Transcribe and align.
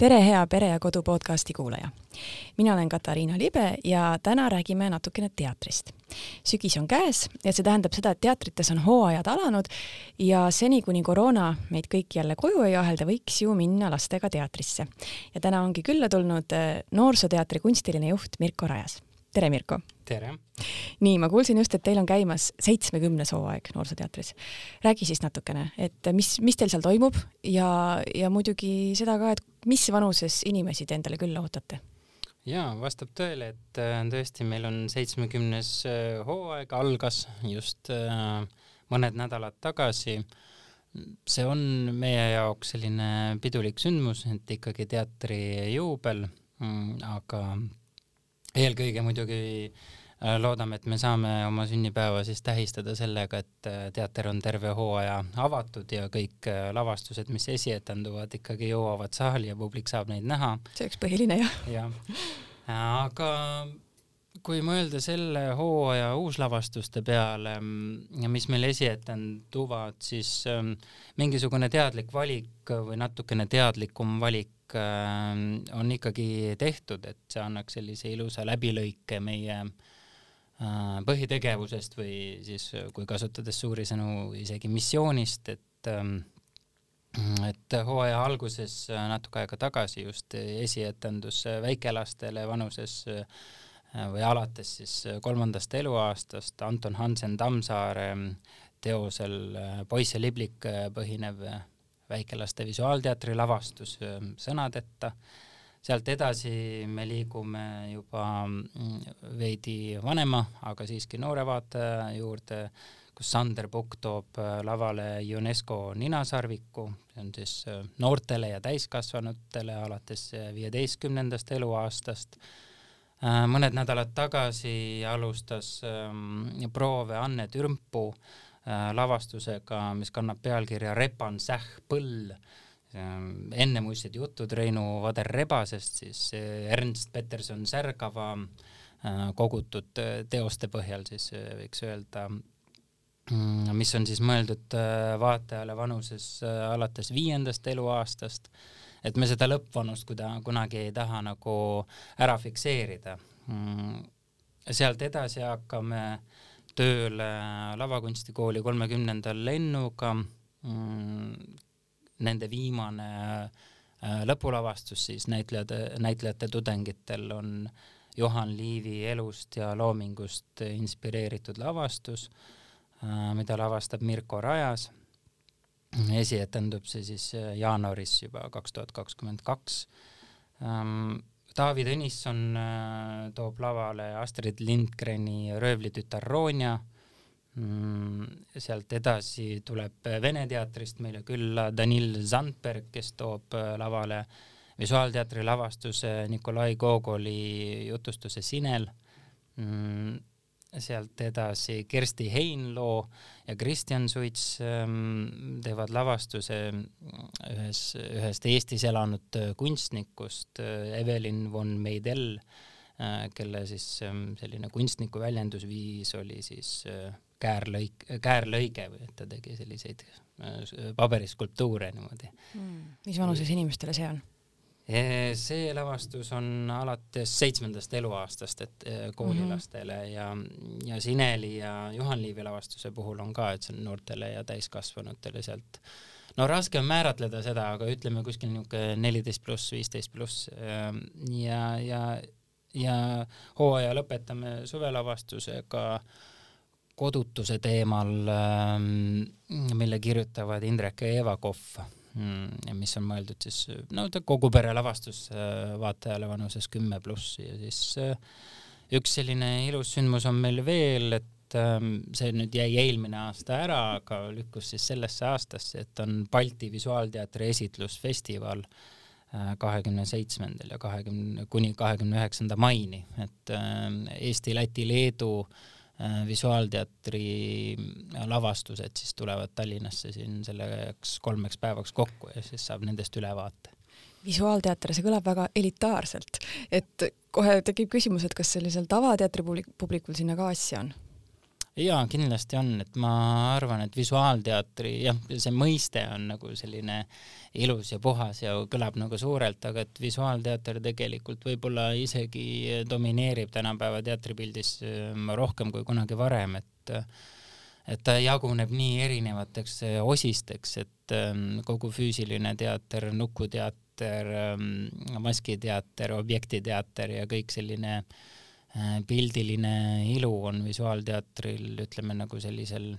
tere, 0.00 0.16
hea 0.24 0.46
Pere 0.46 0.68
ja 0.68 0.78
Kodu 0.80 1.02
podcasti 1.02 1.52
kuulaja. 1.52 1.88
mina 2.56 2.74
olen 2.74 2.88
Katariina 2.88 3.38
Libe 3.38 3.74
ja 3.84 4.18
täna 4.22 4.48
räägime 4.48 4.90
natukene 4.90 5.30
teatrist. 5.36 5.90
sügis 6.44 6.76
on 6.76 6.88
käes 6.88 7.28
ja 7.44 7.52
see 7.52 7.64
tähendab 7.64 7.92
seda, 7.92 8.10
et 8.10 8.20
teatrites 8.20 8.70
on 8.70 8.78
hooajad 8.78 9.26
alanud 9.28 9.68
ja 10.18 10.46
seni, 10.50 10.80
kuni 10.82 11.02
koroona 11.02 11.54
meid 11.70 11.90
kõiki 11.94 12.16
jälle 12.16 12.36
koju 12.36 12.62
ei 12.62 12.76
ahelda, 12.76 13.04
võiks 13.04 13.42
ju 13.42 13.54
minna 13.54 13.90
lastega 13.90 14.30
teatrisse. 14.30 14.86
ja 15.34 15.40
täna 15.40 15.62
ongi 15.62 15.82
külla 15.82 16.08
tulnud 16.08 16.52
äh, 16.52 16.80
Noorsooteatri 16.90 17.60
kunstiline 17.60 18.08
juht 18.08 18.40
Mirko 18.40 18.66
Rajas. 18.66 19.02
Tere, 19.32 19.50
Mirko! 19.50 19.78
tere! 20.08 20.32
nii, 21.00 21.18
ma 21.22 21.28
kuulsin 21.32 21.60
just, 21.60 21.74
et 21.76 21.84
teil 21.86 22.00
on 22.00 22.08
käimas 22.08 22.50
seitsmekümnes 22.60 23.32
hooaeg 23.34 23.70
Noorsooteatris. 23.74 24.34
räägi 24.84 25.06
siis 25.08 25.22
natukene, 25.22 25.70
et 25.78 26.10
mis, 26.16 26.34
mis 26.44 26.58
teil 26.58 26.72
seal 26.72 26.84
toimub 26.84 27.16
ja, 27.46 27.70
ja 28.14 28.30
muidugi 28.32 28.92
seda 28.98 29.16
ka, 29.20 29.36
et 29.36 29.70
mis 29.70 29.86
vanuses 29.92 30.42
inimesi 30.50 30.86
te 30.86 30.98
endale 30.98 31.20
külla 31.20 31.42
ootate? 31.44 31.80
jaa, 32.48 32.68
vastab 32.80 33.14
tõele, 33.16 33.52
et 33.54 33.80
äh, 33.82 34.00
tõesti, 34.12 34.46
meil 34.48 34.66
on 34.68 34.84
seitsmekümnes 34.92 35.72
äh, 35.88 36.20
hooaeg, 36.26 36.72
algas 36.76 37.26
just 37.46 37.92
äh, 37.94 38.40
mõned 38.90 39.18
nädalad 39.18 39.58
tagasi. 39.60 40.20
see 41.28 41.44
on 41.46 41.60
meie 41.94 42.32
jaoks 42.32 42.72
selline 42.74 43.38
pidulik 43.42 43.78
sündmus, 43.78 44.24
et 44.26 44.56
ikkagi 44.56 44.88
teatri 44.90 45.70
juubel, 45.70 46.24
mm, 46.58 46.96
aga 47.06 47.44
eelkõige 48.54 49.02
muidugi 49.06 49.40
Äh, 50.20 50.36
loodame, 50.36 50.76
et 50.76 50.84
me 50.84 50.98
saame 51.00 51.30
oma 51.48 51.64
sünnipäeva 51.64 52.20
siis 52.28 52.42
tähistada 52.44 52.92
sellega, 52.92 53.38
et 53.40 53.68
äh, 53.70 53.86
teater 53.96 54.26
on 54.28 54.42
terve 54.44 54.74
hooaja 54.76 55.14
avatud 55.40 55.88
ja 55.96 56.10
kõik 56.12 56.44
äh, 56.50 56.66
lavastused, 56.76 57.30
mis 57.32 57.48
esietenduvad, 57.48 58.36
ikkagi 58.36 58.68
jõuavad 58.68 59.16
saali 59.16 59.48
ja 59.48 59.56
publik 59.56 59.88
saab 59.88 60.12
neid 60.12 60.28
näha. 60.28 60.58
see 60.74 60.84
oleks 60.84 61.00
põhiline 61.00 61.40
jah. 61.40 61.56
jah, 61.72 61.96
aga 62.68 63.30
kui 64.44 64.60
mõelda 64.60 65.00
selle 65.00 65.46
hooaja 65.56 66.12
uuslavastuste 66.20 67.00
peale, 67.00 67.56
mm, 67.56 68.28
mis 68.28 68.50
meil 68.52 68.68
esietenduvad, 68.68 69.96
siis 70.04 70.34
ähm, 70.52 70.74
mingisugune 71.16 71.72
teadlik 71.72 72.12
valik 72.12 72.76
või 72.76 73.00
natukene 73.00 73.48
teadlikum 73.48 74.20
valik 74.20 74.52
on 74.78 75.92
ikkagi 75.92 76.56
tehtud, 76.58 77.04
et 77.06 77.18
see 77.32 77.42
annaks 77.42 77.78
sellise 77.78 78.10
ilusa 78.12 78.44
läbilõike 78.46 79.18
meie 79.24 79.56
äh, 79.62 79.90
Äh, 80.60 80.98
põhitegevusest 81.08 81.94
või 81.96 82.14
siis 82.44 82.66
kui 82.92 83.06
kasutades 83.08 83.56
suuri 83.62 83.86
sõnu 83.88 84.34
isegi 84.36 84.68
missioonist, 84.68 85.48
et 85.48 85.88
ähm, 85.88 86.18
et 87.46 87.76
hooaja 87.86 88.18
alguses 88.20 88.74
äh, 88.92 89.06
natuke 89.08 89.40
aega 89.40 89.56
tagasi 89.56 90.04
just 90.04 90.36
esietendus 90.36 91.40
väikelastele 91.64 92.44
vanuses 92.46 92.98
äh, 93.08 93.24
või 94.12 94.20
alates 94.20 94.74
siis 94.82 94.98
kolmandast 95.24 95.72
eluaastast 95.80 96.60
Anton 96.62 97.00
Hansen 97.00 97.38
Tammsaare 97.40 98.10
teosel 98.84 99.56
Poiss 99.88 100.14
ja 100.14 100.20
liblik 100.20 100.68
põhinev 100.94 101.40
väikelaste 102.10 102.66
visuaalteatri 102.66 103.34
lavastus 103.38 103.98
sõnadeta 104.36 105.12
sealt 105.82 106.08
edasi 106.12 106.52
me 106.88 107.06
liigume 107.08 107.64
juba 107.92 108.24
mm, 108.46 109.20
veidi 109.40 109.98
vanema, 110.02 110.42
aga 110.68 110.86
siiski 110.86 111.20
noore 111.20 111.44
vaataja 111.48 112.10
juurde, 112.18 112.62
kus 113.16 113.30
Sander 113.32 113.68
Pukk 113.72 113.98
toob 114.00 114.40
lavale 114.64 115.20
UNESCO 115.36 115.92
ninasarviku, 115.96 116.86
see 117.12 117.22
on 117.24 117.30
siis 117.36 117.54
noortele 118.00 118.52
ja 118.54 118.60
täiskasvanutele 118.64 119.76
alates 119.84 120.30
viieteistkümnendast 120.54 121.52
eluaastast. 121.56 122.36
mõned 123.52 123.74
nädalad 123.76 124.14
tagasi 124.14 125.04
alustas 125.04 125.82
proove 126.72 127.16
Anne 127.16 127.48
Türmpuu 127.48 128.14
lavastusega, 128.66 129.78
mis 129.96 130.10
kannab 130.12 130.42
pealkirja 130.44 130.92
Repan 130.94 131.38
sähh 131.40 131.78
põll 131.88 132.34
Ehm, 132.94 133.52
ennemuistsed 133.54 134.14
jutud 134.18 134.50
Reinu 134.52 134.82
Vader-Rebasest, 135.04 136.00
siis 136.02 136.22
Ernst 136.34 137.12
Peterson 137.12 137.62
Särgava 137.66 138.32
äh, 138.34 139.28
kogutud 139.38 140.00
äh, 140.02 140.24
teoste 140.30 140.66
põhjal 140.72 141.06
siis 141.06 141.28
äh, 141.38 141.52
võiks 141.60 141.84
öelda, 141.86 142.24
mm, 143.30 143.70
mis 143.78 143.94
on 143.94 144.08
siis 144.10 144.18
mõeldud 144.26 144.74
vaatajale 145.22 145.76
vanuses 145.78 146.26
alates 146.42 147.12
viiendast 147.14 147.70
eluaastast, 147.70 148.50
et 149.06 149.16
me 149.16 149.30
seda 149.30 149.46
lõppvanust 149.46 150.08
kuda-, 150.10 150.32
kunagi 150.42 150.82
ei 150.88 150.92
taha 150.92 151.22
nagu 151.22 151.54
ära 152.18 152.34
fikseerida. 152.42 153.14
Mm, 153.46 154.02
sealt 154.66 155.06
edasi 155.06 155.46
hakkame 155.46 156.02
tööle 156.80 157.30
lavakunstikooli 157.76 158.62
kolmekümnendal 158.64 159.44
lennuga, 159.44 160.14
mm, 160.14 161.56
nende 162.24 162.48
viimane 162.52 163.08
äh, 163.44 164.22
lõpulavastus 164.28 165.08
siis 165.10 165.26
näitlejate, 165.28 165.80
näitlejate 166.00 166.48
tudengitel 166.52 167.28
on 167.36 167.68
Johan 168.16 168.56
Liivi 168.56 169.04
elust 169.06 169.56
ja 169.60 169.74
loomingust 169.76 170.64
inspireeritud 170.66 171.60
lavastus, 171.60 172.28
äh, 173.04 173.30
mida 173.36 173.58
lavastab 173.60 174.02
Mirko 174.02 174.40
Rajas. 174.40 174.90
esietendub 176.14 176.84
see 176.86 177.02
siis 177.04 177.32
äh, 177.34 177.56
jaanuaris 177.58 178.22
juba 178.22 178.46
kaks 178.50 178.72
tuhat 178.72 178.92
kakskümmend 178.92 179.42
kaks. 179.42 179.86
Taavi 181.54 181.84
Tõnisson 181.84 182.40
toob 183.34 183.58
lavale 183.60 184.12
Astrid 184.20 184.60
Lindgreni 184.62 185.50
Röövlitütar 185.58 186.22
Ronja 186.22 186.76
Mm, 187.58 188.26
sealt 188.62 188.92
edasi 188.94 189.60
tuleb 189.66 190.06
Vene 190.22 190.44
teatrist 190.46 191.00
meile 191.02 191.24
külla 191.26 191.66
Danil 191.74 192.20
Zandberg, 192.22 192.86
kes 192.94 193.12
toob 193.18 193.56
äh, 193.58 193.72
lavale 193.78 194.20
visuaalteatri 194.78 195.42
lavastuse 195.44 196.12
Nikolai 196.30 196.76
Gogoli 196.78 197.88
jutustuse 197.88 198.42
Sinel. 198.42 198.86
Mm, 199.58 200.14
sealt 200.78 201.20
edasi 201.24 201.84
Kersti 201.90 202.28
Heinloo 202.32 203.08
ja 203.48 203.56
Kristjan 203.58 204.08
Suits 204.08 204.60
ähm, 204.62 205.60
teevad 205.64 205.90
lavastuse 205.94 206.60
ühes, 206.70 207.80
ühest 207.98 208.46
Eestis 208.46 208.84
elanud 208.86 209.40
kunstnikust 209.58 210.62
äh, 210.62 211.00
Evelyn 211.00 211.48
von 211.52 211.74
Meidel, 211.82 212.36
äh, 213.02 213.26
kelle 213.34 213.64
siis 213.66 213.88
ähm, 214.06 214.36
selline 214.38 214.70
kunstniku 214.70 215.22
väljendusviis 215.22 216.14
oli 216.20 216.38
siis 216.46 216.84
käärlõik, 217.40 218.06
käärlõige 218.22 218.86
või 218.92 219.06
et 219.06 219.14
ta 219.18 219.26
tegi 219.28 219.56
selliseid 219.58 220.04
äh, 220.06 220.92
paberiskulptuure 220.96 221.90
niimoodi 221.96 222.28
mm.. 222.30 222.82
mis 223.06 223.20
vanuses 223.20 223.50
inimestele 223.54 223.96
see 223.96 224.08
on? 224.08 224.20
See 225.38 225.74
lavastus 225.74 226.32
on 226.32 226.70
alates 226.74 227.32
seitsmendast 227.38 227.94
eluaastast, 227.94 228.60
et 228.60 228.86
äh, 228.86 229.10
koolilastele 229.16 229.96
mm 229.96 230.06
-hmm. 230.06 230.86
ja, 230.86 230.94
ja 230.94 231.00
Sineli 231.00 231.56
ja 231.58 231.92
Juhan 231.92 232.22
Liivi 232.22 232.42
lavastuse 232.42 232.90
puhul 232.90 233.20
on 233.20 233.32
ka, 233.32 233.52
et 233.52 233.62
see 233.62 233.76
on 233.76 233.84
noortele 233.84 234.32
ja 234.32 234.44
täiskasvanutele 234.44 235.42
sealt 235.42 235.80
no 236.36 236.46
raske 236.46 236.78
on 236.78 236.88
määratleda 236.88 237.42
seda, 237.42 237.70
aga 237.74 237.86
ütleme 237.90 238.24
kuskil 238.24 238.52
niisugune 238.52 238.96
neliteist 238.96 239.42
pluss, 239.44 239.72
viisteist 239.72 240.12
pluss 240.12 240.50
ähm, 240.56 240.98
ja, 241.34 241.78
ja, 241.78 242.02
ja 242.74 242.96
hooaja 243.58 243.94
lõpetame 243.94 244.66
suvelavastusega 244.70 245.84
kodutuse 247.00 247.58
teemal, 247.58 248.12
ähm, 248.28 248.84
mille 249.48 249.98
kirjutavad 249.98 250.64
Indrek 250.68 251.06
ja 251.06 251.14
Eva 251.22 251.36
Kohv, 251.40 251.78
mis 252.14 252.96
on 252.98 253.06
mõeldud 253.06 253.46
siis, 253.46 253.68
no 253.94 254.08
kogu 254.26 254.50
pere 254.52 254.72
lavastus 254.74 255.28
äh, 255.30 255.76
vaatajale 255.80 256.28
vanuses 256.30 256.66
kümme 256.72 256.98
pluss 257.04 257.38
ja 257.38 257.54
siis 257.60 257.80
äh, 258.02 258.16
üks 258.98 259.14
selline 259.20 259.50
ilus 259.68 259.94
sündmus 259.94 260.26
on 260.26 260.40
meil 260.42 260.64
veel, 260.66 261.20
et 261.20 261.58
ähm, 261.58 262.00
see 262.16 262.32
nüüd 262.34 262.54
jäi 262.54 262.70
eelmine 262.82 263.20
aasta 263.28 263.60
ära, 263.66 263.80
aga 264.00 264.24
lükkus 264.34 264.72
siis 264.74 264.90
sellesse 264.90 265.28
aastasse, 265.30 265.86
et 265.86 266.02
on 266.02 266.24
Balti 266.30 266.72
Visuaalteatri 266.72 267.52
esitlusfestival 267.54 268.64
äh, 268.66 269.52
kahekümne 269.62 270.06
seitsmendal 270.08 270.74
ja 270.74 270.82
kahekümne, 270.82 271.46
kuni 271.50 271.74
kahekümne 271.78 272.18
üheksanda 272.18 272.58
maini, 272.58 273.04
et 273.22 273.54
ähm, 273.54 274.06
Eesti, 274.18 274.58
Läti, 274.58 274.88
Leedu 274.90 275.34
Äh, 275.46 275.79
visuaalteatri 276.26 277.24
lavastused 278.26 278.96
siis 278.96 279.14
tulevad 279.14 279.52
Tallinnasse 279.54 280.12
siin 280.12 280.40
selleks 280.44 281.18
kolmeks 281.20 281.58
päevaks 281.60 281.92
kokku 281.92 282.30
ja 282.34 282.42
siis 282.42 282.64
saab 282.66 282.86
nendest 282.88 283.16
ülevaate. 283.16 283.74
visuaalteater, 284.24 284.94
see 284.94 285.04
kõlab 285.04 285.24
väga 285.24 285.48
elitaarselt, 285.56 286.40
et 286.72 287.06
kohe 287.30 287.60
tekib 287.64 287.88
küsimus, 287.92 288.24
et 288.24 288.34
kas 288.36 288.52
sellisel 288.52 288.88
tavateatri 288.88 289.44
publik-, 289.44 289.70
publikul 289.78 290.16
sinna 290.16 290.36
ka 290.36 290.50
asja 290.52 290.84
on? 290.84 290.92
Jaa, 291.78 292.00
kindlasti 292.10 292.58
on, 292.58 292.72
et 292.82 292.96
ma 293.00 293.12
arvan, 293.54 293.84
et 293.84 293.96
visuaalteatri, 293.96 294.94
jah, 295.04 295.18
see 295.30 295.52
mõiste 295.54 296.02
on 296.10 296.26
nagu 296.32 296.54
selline 296.58 297.02
ilus 297.62 297.92
ja 297.94 298.00
puhas 298.02 298.42
ja 298.42 298.54
kõlab 298.70 298.98
nagu 299.00 299.18
suurelt, 299.18 299.64
aga 299.70 299.84
et 299.86 300.00
visuaalteater 300.02 300.80
tegelikult 300.84 301.44
võib-olla 301.46 301.90
isegi 301.98 302.82
domineerib 302.90 303.52
tänapäeva 303.54 304.02
teatripildis 304.06 304.78
äh, 304.86 305.36
rohkem 305.38 305.72
kui 305.74 305.86
kunagi 305.86 306.18
varem, 306.18 306.58
et 306.60 306.96
et 307.90 308.02
ta 308.06 308.12
jaguneb 308.20 308.70
nii 308.70 308.98
erinevateks 309.06 309.78
äh, 309.86 310.00
osisteks, 310.02 310.76
et 310.82 311.14
ähm, 311.16 311.62
kogu 311.66 311.90
füüsiline 311.94 312.52
teater, 312.58 313.08
nukuteater, 313.14 314.34
ähm, 314.44 314.68
maskiteater, 315.22 316.14
objektiteater 316.18 317.16
ja 317.16 317.24
kõik 317.30 317.50
selline 317.54 317.96
äh, 317.96 318.28
pildiline 319.06 319.72
ilu 320.14 320.30
on 320.46 320.60
visuaalteatril, 320.64 321.72
ütleme 321.82 322.14
nagu 322.14 322.38
sellisel 322.40 322.92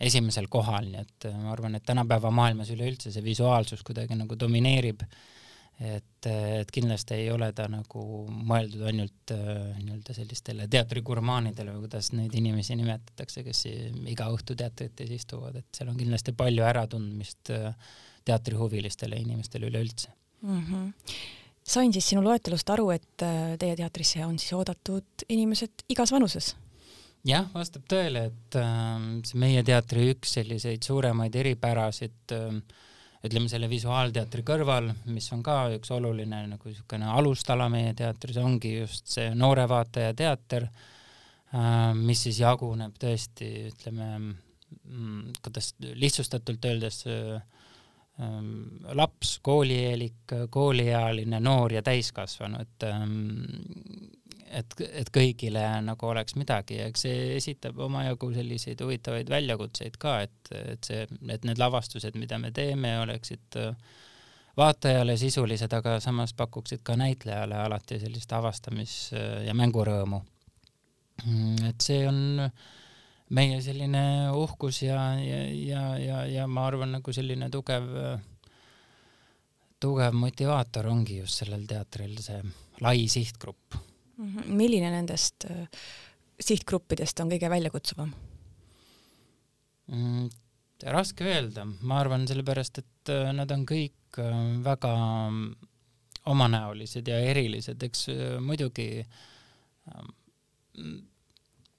esimesel 0.00 0.48
kohal, 0.52 0.88
nii 0.88 1.02
et 1.02 1.28
äh, 1.28 1.36
ma 1.36 1.52
arvan, 1.54 1.76
et 1.76 1.84
tänapäeva 1.86 2.32
maailmas 2.34 2.72
üleüldse 2.72 3.12
see 3.12 3.24
visuaalsus 3.24 3.84
kuidagi 3.86 4.16
nagu 4.18 4.38
domineerib. 4.38 5.04
et, 5.80 6.26
äh, 6.28 6.60
et 6.60 6.70
kindlasti 6.76 7.14
ei 7.16 7.30
ole 7.32 7.46
ta 7.56 7.64
nagu 7.72 8.02
mõeldud 8.28 8.82
ainult 8.84 9.32
nii-öelda 9.32 10.12
sellistele 10.12 10.66
teatrigurmaanidele 10.68 11.72
või 11.72 11.86
kuidas 11.86 12.10
neid 12.12 12.36
inimesi 12.36 12.76
nimetatakse, 12.76 13.44
kes 13.46 13.64
iga 14.12 14.28
õhtu 14.28 14.56
teatrites 14.60 15.14
istuvad, 15.16 15.56
et 15.56 15.68
seal 15.72 15.88
on 15.88 15.96
kindlasti 15.96 16.36
palju 16.36 16.66
äratundmist 16.68 17.52
teatrihuvilistele 18.28 19.16
inimestele 19.24 19.72
üleüldse 19.72 20.12
mm. 20.42 20.64
-hmm 20.64 21.38
sain 21.66 21.92
siis 21.94 22.10
sinu 22.12 22.22
loetelust 22.24 22.70
aru, 22.72 22.90
et 22.94 23.24
äh, 23.26 23.54
teie 23.60 23.76
teatrisse 23.78 24.24
on 24.26 24.38
siis 24.40 24.52
oodatud 24.56 25.26
inimesed 25.28 25.86
igas 25.92 26.12
vanuses? 26.14 26.54
jah, 27.26 27.44
vastab 27.52 27.84
tõele, 27.90 28.28
et 28.30 28.56
äh, 28.56 29.02
see 29.28 29.40
meie 29.40 29.64
teatri 29.66 30.08
üks 30.14 30.38
selliseid 30.38 30.86
suuremaid 30.86 31.36
eripärasid 31.36 32.36
äh, 32.36 32.54
ütleme 33.26 33.50
selle 33.52 33.68
visuaalteatri 33.68 34.44
kõrval, 34.48 34.88
mis 35.12 35.26
on 35.36 35.42
ka 35.44 35.66
üks 35.76 35.90
oluline 35.92 36.46
nagu 36.54 36.70
niisugune 36.70 37.10
alustala 37.12 37.68
meie 37.72 37.92
teatris, 37.96 38.40
ongi 38.40 38.78
just 38.78 39.12
see 39.12 39.28
noore 39.36 39.66
vaataja 39.68 40.14
teater 40.16 40.64
äh,, 40.64 41.92
mis 41.98 42.24
siis 42.24 42.40
jaguneb 42.40 42.96
tõesti, 43.00 43.50
ütleme, 43.68 44.08
mm, 44.16 45.40
kuidas 45.44 45.74
lihtsustatult 46.00 46.64
öeldes 46.72 47.04
äh, 47.12 47.36
Ähm, 47.36 47.59
laps, 48.96 49.38
koolieelik, 49.42 50.34
kooliealine, 50.52 51.40
noor 51.40 51.72
ja 51.72 51.82
täiskasvanu, 51.82 52.60
et 52.60 52.84
ähm, 52.88 53.20
et, 54.50 54.74
et 54.82 55.10
kõigile 55.14 55.62
nagu 55.86 56.08
oleks 56.10 56.34
midagi 56.38 56.80
ja 56.80 56.88
eks 56.90 57.04
see 57.06 57.18
esitab 57.36 57.78
omajagu 57.86 58.32
selliseid 58.34 58.82
huvitavaid 58.82 59.30
väljakutseid 59.30 59.98
ka, 60.00 60.16
et, 60.26 60.52
et 60.74 60.88
see, 60.90 61.04
et 61.30 61.46
need 61.46 61.60
lavastused, 61.60 62.18
mida 62.18 62.38
me 62.42 62.50
teeme, 62.54 62.96
oleksid 63.04 63.60
äh, 63.60 63.94
vaatajale 64.58 65.16
sisulised, 65.20 65.72
aga 65.72 65.98
samas 66.02 66.34
pakuksid 66.36 66.82
ka 66.86 66.98
näitlejale 66.98 67.56
alati 67.62 68.00
sellist 68.02 68.32
avastamis- 68.36 69.14
ja 69.46 69.54
mängurõõmu. 69.56 70.20
Mm, 71.26 71.70
et 71.70 71.84
see 71.84 72.02
on 72.08 72.48
äh, 72.48 72.68
meie 73.30 73.60
selline 73.62 74.02
uhkus 74.34 74.82
ja, 74.82 75.00
ja, 75.22 75.44
ja, 75.54 75.84
ja, 75.98 76.24
ja 76.26 76.46
ma 76.50 76.66
arvan, 76.66 76.96
nagu 76.98 77.12
selline 77.14 77.50
tugev, 77.52 77.86
tugev 79.80 80.16
motivaator 80.18 80.90
ongi 80.90 81.20
just 81.20 81.44
sellel 81.44 81.62
teatril 81.70 82.18
see 82.24 82.42
lai 82.80 83.08
sihtgrupp. 83.08 83.76
-hmm. 84.20 84.46
milline 84.46 84.90
nendest 84.92 85.46
äh, 85.50 85.66
sihtgruppidest 86.40 87.20
on 87.20 87.32
kõige 87.32 87.50
väljakutsuvam 87.52 88.12
mm,? 89.86 90.30
raske 90.80 91.26
öelda, 91.28 91.66
ma 91.84 92.00
arvan, 92.00 92.26
sellepärast 92.28 92.80
et 92.82 93.12
äh, 93.12 93.32
nad 93.36 93.50
on 93.52 93.66
kõik 93.68 94.20
äh, 94.20 94.40
väga 94.64 94.94
omanäolised 96.30 97.08
ja 97.08 97.16
erilised, 97.30 97.82
eks 97.82 98.06
muidugi 98.44 99.04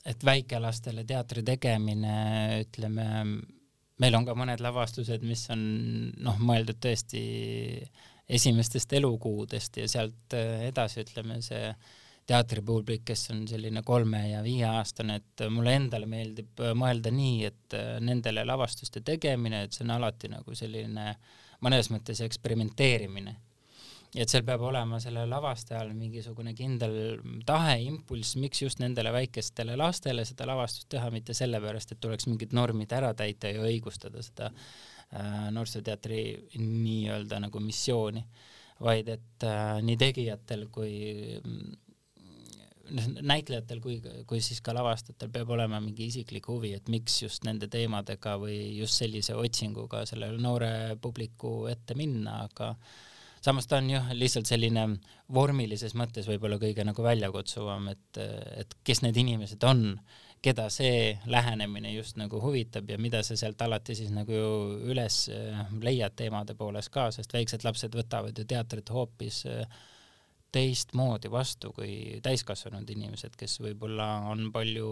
et 0.05 0.23
väikelastele 0.25 1.03
teatri 1.07 1.43
tegemine, 1.45 2.13
ütleme, 2.63 3.07
meil 4.01 4.17
on 4.17 4.25
ka 4.25 4.35
mõned 4.37 4.63
lavastused, 4.63 5.25
mis 5.27 5.45
on 5.53 5.61
noh, 6.25 6.39
mõeldud 6.41 6.79
tõesti 6.81 7.23
esimestest 8.31 8.93
elukuudest 8.97 9.81
ja 9.81 9.89
sealt 9.91 10.37
äh, 10.37 10.67
edasi, 10.69 11.03
ütleme 11.05 11.41
see 11.43 11.73
teatripublik, 12.31 13.03
kes 13.05 13.27
on 13.33 13.43
selline 13.49 13.81
kolme 13.83 14.21
ja 14.29 14.41
viieaastane, 14.45 15.17
et 15.19 15.45
mulle 15.51 15.75
endale 15.77 16.07
meeldib 16.09 16.63
äh, 16.63 16.73
mõelda 16.77 17.11
nii, 17.13 17.37
et 17.49 17.77
äh, 17.77 17.93
nendele 18.03 18.45
lavastuste 18.47 19.03
tegemine, 19.05 19.65
et 19.65 19.75
see 19.75 19.85
on 19.85 19.95
alati 19.97 20.31
nagu 20.31 20.55
selline 20.57 21.15
mõnes 21.61 21.91
mõttes 21.93 22.23
eksperimenteerimine 22.25 23.35
et 24.11 24.27
seal 24.31 24.43
peab 24.43 24.63
olema 24.67 24.99
sellel 24.99 25.29
lavastajal 25.31 25.93
mingisugune 25.95 26.51
kindel 26.55 26.95
tahe, 27.47 27.77
impulss, 27.87 28.35
miks 28.41 28.63
just 28.65 28.81
nendele 28.83 29.13
väikestele 29.15 29.77
lastele 29.79 30.25
seda 30.27 30.47
lavastust 30.49 30.89
teha, 30.91 31.11
mitte 31.13 31.35
sellepärast, 31.37 31.93
et 31.93 32.01
tuleks 32.03 32.27
mingid 32.27 32.55
normid 32.57 32.91
ära 32.97 33.13
täita 33.17 33.53
ja 33.53 33.63
õigustada 33.63 34.23
seda 34.25 34.49
äh, 34.51 35.45
noorsooteatri 35.55 36.23
nii-öelda 36.59 37.39
nagu 37.45 37.63
missiooni, 37.63 38.25
vaid 38.83 39.13
et 39.15 39.47
äh, 39.47 39.77
nii 39.85 39.95
tegijatel 40.01 40.67
kui 40.75 40.91
noh, 42.91 43.07
näitlejatel 43.31 43.79
kui, 43.79 43.95
kui 44.27 44.41
siis 44.43 44.59
ka 44.65 44.75
lavastajatel 44.75 45.31
peab 45.31 45.53
olema 45.55 45.79
mingi 45.83 46.09
isiklik 46.11 46.51
huvi, 46.51 46.73
et 46.75 46.91
miks 46.91 47.21
just 47.23 47.47
nende 47.47 47.71
teemadega 47.71 48.35
või 48.41 48.57
just 48.75 48.99
sellise 48.99 49.37
otsinguga 49.39 50.03
sellele 50.09 50.41
noore 50.41 50.97
publiku 51.01 51.69
ette 51.71 51.95
minna, 51.95 52.41
aga 52.49 52.73
samas 53.41 53.67
ta 53.67 53.79
on 53.81 53.89
jah, 53.89 54.09
lihtsalt 54.13 54.49
selline 54.49 54.87
vormilises 55.33 55.95
mõttes 55.97 56.27
võib-olla 56.29 56.59
kõige 56.61 56.85
nagu 56.87 57.05
väljakutsuvam, 57.05 57.87
et, 57.93 58.21
et 58.61 58.75
kes 58.87 59.03
need 59.05 59.17
inimesed 59.17 59.63
on, 59.67 59.85
keda 60.41 60.67
see 60.73 61.13
lähenemine 61.29 61.91
just 61.93 62.17
nagu 62.17 62.41
huvitab 62.41 62.89
ja 62.89 62.97
mida 62.97 63.21
sa 63.23 63.37
sealt 63.37 63.61
alati 63.61 63.95
siis 63.97 64.09
nagu 64.13 64.33
üles 64.89 65.23
äh, 65.29 65.63
leiad 65.85 66.17
teemade 66.17 66.55
poolest 66.57 66.89
ka, 66.93 67.11
sest 67.13 67.33
väiksed 67.33 67.65
lapsed 67.67 67.93
võtavad 67.97 68.37
ju 68.37 68.45
teatrit 68.49 68.89
hoopis 68.89 69.43
äh, 69.49 69.81
teistmoodi 70.51 71.29
vastu 71.31 71.71
kui 71.75 72.19
täiskasvanud 72.23 72.89
inimesed, 72.91 73.37
kes 73.39 73.59
võib-olla 73.63 74.07
on 74.33 74.49
palju 74.51 74.89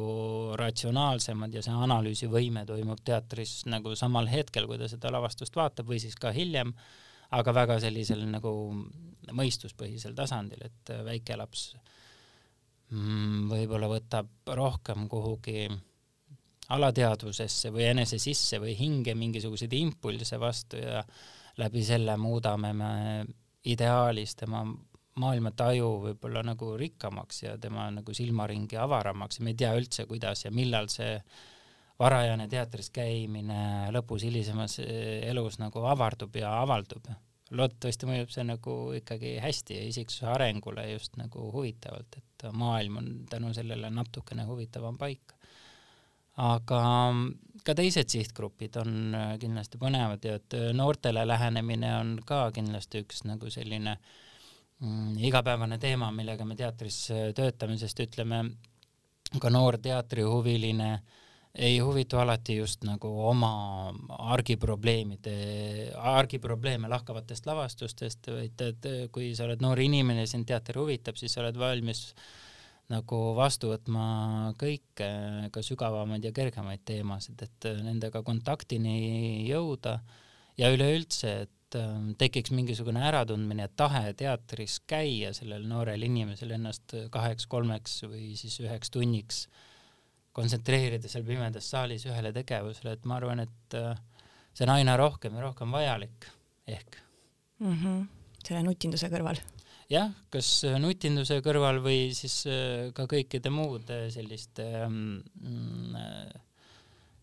ratsionaalsemad 0.60 1.58
ja 1.58 1.64
see 1.66 1.76
analüüsivõime 1.76 2.64
toimub 2.70 3.02
teatris 3.06 3.64
nagu 3.68 3.96
samal 4.00 4.30
hetkel, 4.32 4.70
kui 4.70 4.80
ta 4.80 4.88
seda 4.92 5.12
lavastust 5.12 5.58
vaatab 5.60 5.90
või 5.92 6.00
siis 6.00 6.16
ka 6.16 6.32
hiljem 6.36 6.74
aga 7.38 7.54
väga 7.54 7.80
sellisel 7.84 8.26
nagu 8.30 8.52
mõistuspõhisel 9.38 10.16
tasandil, 10.18 10.64
et 10.66 10.94
väike 11.06 11.38
laps 11.38 11.70
mm, 12.92 13.50
võib-olla 13.52 13.90
võtab 13.92 14.54
rohkem 14.58 15.08
kuhugi 15.12 15.68
alateadvusesse 16.74 17.72
või 17.74 17.88
enese 17.90 18.20
sisse 18.22 18.60
või 18.62 18.76
hinge 18.78 19.16
mingisuguseid 19.18 19.74
impulsse 19.78 20.40
vastu 20.42 20.82
ja 20.82 21.04
läbi 21.60 21.84
selle 21.86 22.16
muudame 22.18 22.74
me 22.78 22.92
ideaalis 23.70 24.36
tema 24.40 24.64
maailmataju 25.20 25.88
võib-olla 26.04 26.44
nagu 26.46 26.74
rikkamaks 26.80 27.44
ja 27.44 27.58
tema 27.62 27.90
nagu 27.92 28.14
silmaringi 28.16 28.78
avaramaks 28.80 29.40
ja 29.40 29.46
me 29.46 29.54
ei 29.54 29.60
tea 29.60 29.74
üldse, 29.78 30.06
kuidas 30.10 30.46
ja 30.46 30.52
millal 30.56 30.88
see 30.94 31.18
varajane 32.00 32.48
teatris 32.48 32.90
käimine 32.96 33.90
lõpus 33.94 34.24
hilisemas 34.28 34.80
eh, 34.84 35.26
elus 35.30 35.60
nagu 35.60 35.84
avardub 35.92 36.36
ja 36.40 36.54
avaldub. 36.62 37.10
loodetavasti 37.50 38.06
mõjub 38.06 38.30
see 38.30 38.46
nagu 38.46 38.76
ikkagi 38.94 39.38
hästi 39.42 39.78
ja 39.80 39.88
isiksuse 39.90 40.28
arengule 40.30 40.86
just 40.92 41.18
nagu 41.18 41.50
huvitavalt, 41.52 42.18
et 42.18 42.46
maailm 42.54 42.98
on 43.02 43.10
tänu 43.30 43.54
sellele 43.54 43.90
natukene 43.90 44.46
huvitavam 44.46 44.98
paik. 44.98 45.34
aga 46.38 46.82
ka 47.66 47.76
teised 47.76 48.10
sihtgrupid 48.10 48.80
on 48.80 49.16
eh, 49.16 49.36
kindlasti 49.40 49.78
põnevad 49.78 50.24
ja 50.26 50.40
et 50.40 50.54
eh, 50.54 50.72
noortele 50.74 51.28
lähenemine 51.28 51.94
on 51.98 52.18
ka 52.26 52.50
kindlasti 52.56 53.04
üks 53.04 53.26
nagu 53.28 53.52
selline 53.52 53.98
mm, 54.80 55.18
igapäevane 55.18 55.78
teema, 55.78 56.12
millega 56.12 56.46
me 56.46 56.56
teatris 56.56 57.10
töötame, 57.36 57.78
sest 57.78 58.00
ütleme, 58.00 58.46
ka 59.40 59.50
noor 59.52 59.78
teatrihuviline 59.84 60.94
äh, 60.94 61.18
ei 61.60 61.80
huvitu 61.84 62.18
alati 62.18 62.56
just 62.56 62.86
nagu 62.88 63.10
oma 63.28 63.52
argiprobleemide, 64.34 65.34
argiprobleeme 65.98 66.88
lahkavatest 66.92 67.50
lavastustest, 67.50 68.30
vaid 68.32 68.64
et 68.64 68.88
kui 69.12 69.34
sa 69.36 69.48
oled 69.48 69.64
noor 69.64 69.82
inimene 69.84 70.24
ja 70.24 70.32
sind 70.32 70.48
teater 70.48 70.80
huvitab, 70.80 71.20
siis 71.20 71.36
sa 71.36 71.44
oled 71.44 71.60
valmis 71.60 72.08
nagu 72.90 73.20
vastu 73.38 73.74
võtma 73.74 74.06
kõike, 74.60 75.10
ka 75.54 75.64
sügavamaid 75.66 76.26
ja 76.26 76.34
kergemaid 76.34 76.82
teemasid, 76.88 77.44
et 77.46 77.70
nendega 77.84 78.24
kontaktini 78.26 79.46
jõuda. 79.50 80.00
Ja 80.60 80.72
üleüldse, 80.74 81.34
et 81.46 81.78
ähm, 81.80 82.14
tekiks 82.20 82.52
mingisugune 82.52 83.04
äratundmine 83.08 83.70
tahe 83.80 84.12
teatris 84.18 84.80
käia 84.90 85.32
sellel 85.38 85.68
noorel 85.70 86.04
inimesel 86.04 86.52
ennast 86.58 86.96
kaheks-kolmeks 87.14 88.02
või 88.10 88.34
siis 88.40 88.58
üheks 88.64 88.92
tunniks 88.92 89.46
kontsentreerida 90.36 91.10
seal 91.12 91.26
pimedas 91.28 91.70
saalis 91.74 92.06
ühele 92.10 92.32
tegevusele, 92.36 92.96
et 92.96 93.08
ma 93.10 93.18
arvan, 93.20 93.44
et 93.46 93.78
äh, 93.78 93.94
see 94.54 94.68
on 94.68 94.76
aina 94.76 94.98
rohkem 95.00 95.38
ja 95.38 95.46
rohkem 95.48 95.72
vajalik 95.74 96.28
ehk 96.70 97.00
mm. 97.60 97.78
-hmm. 97.78 98.04
selle 98.44 98.64
nutinduse 98.64 99.10
kõrval. 99.12 99.40
jah, 99.90 100.12
kas 100.30 100.52
nutinduse 100.80 101.40
kõrval 101.46 101.82
või 101.86 102.14
siis 102.14 102.44
äh, 102.48 102.92
ka 102.94 103.08
kõikide 103.10 103.50
muude 103.54 104.06
selliste 104.14 104.68
ähm, 104.84 105.20
mm, 105.42 106.38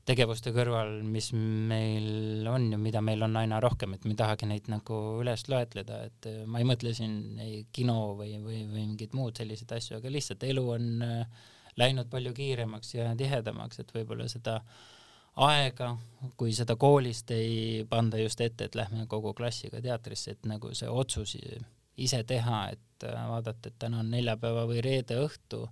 tegevuste 0.07 0.53
kõrval, 0.55 1.01
mis 1.03 1.33
meil 1.35 2.47
on 2.47 2.71
ja 2.73 2.79
mida 2.79 3.03
meil 3.03 3.25
on 3.27 3.37
aina 3.41 3.59
rohkem, 3.63 3.97
et 3.97 4.05
me 4.07 4.15
ei 4.15 4.21
tahagi 4.21 4.47
neid 4.47 4.69
nagu 4.71 5.01
üles 5.23 5.47
loetleda, 5.51 6.05
et 6.11 6.31
äh, 6.31 6.45
ma 6.47 6.63
ei 6.63 6.69
mõtle 6.69 6.95
siin 6.95 7.39
ei 7.43 7.67
kino 7.75 8.15
või, 8.19 8.37
või, 8.39 8.63
või 8.71 8.87
mingeid 8.87 9.17
muud 9.19 9.39
selliseid 9.39 9.77
asju, 9.79 9.99
aga 9.99 10.13
lihtsalt 10.13 10.47
elu 10.47 10.65
on 10.77 10.89
äh, 11.07 11.45
läinud 11.77 12.11
palju 12.11 12.33
kiiremaks 12.37 12.95
ja 12.95 13.11
tihedamaks, 13.17 13.81
et 13.81 13.95
võib-olla 13.95 14.29
seda 14.33 14.61
aega, 15.37 15.91
kui 16.41 16.53
seda 16.57 16.77
koolist 16.81 17.31
ei 17.37 17.85
panda 17.89 18.21
just 18.21 18.41
ette, 18.41 18.69
et 18.69 18.79
lähme 18.79 19.07
kogu 19.07 19.35
klassiga 19.37 19.83
teatrisse, 19.85 20.37
et 20.37 20.47
nagu 20.49 20.73
see 20.75 20.89
otsus 20.89 21.37
ise 21.97 22.23
teha, 22.29 22.69
et 22.73 23.09
äh, 23.09 23.27
vaadata, 23.29 23.69
et 23.69 23.79
täna 23.79 24.01
on 24.01 24.11
neljapäeva 24.13 24.65
või 24.69 24.81
reede 24.85 25.19
õhtu, 25.21 25.67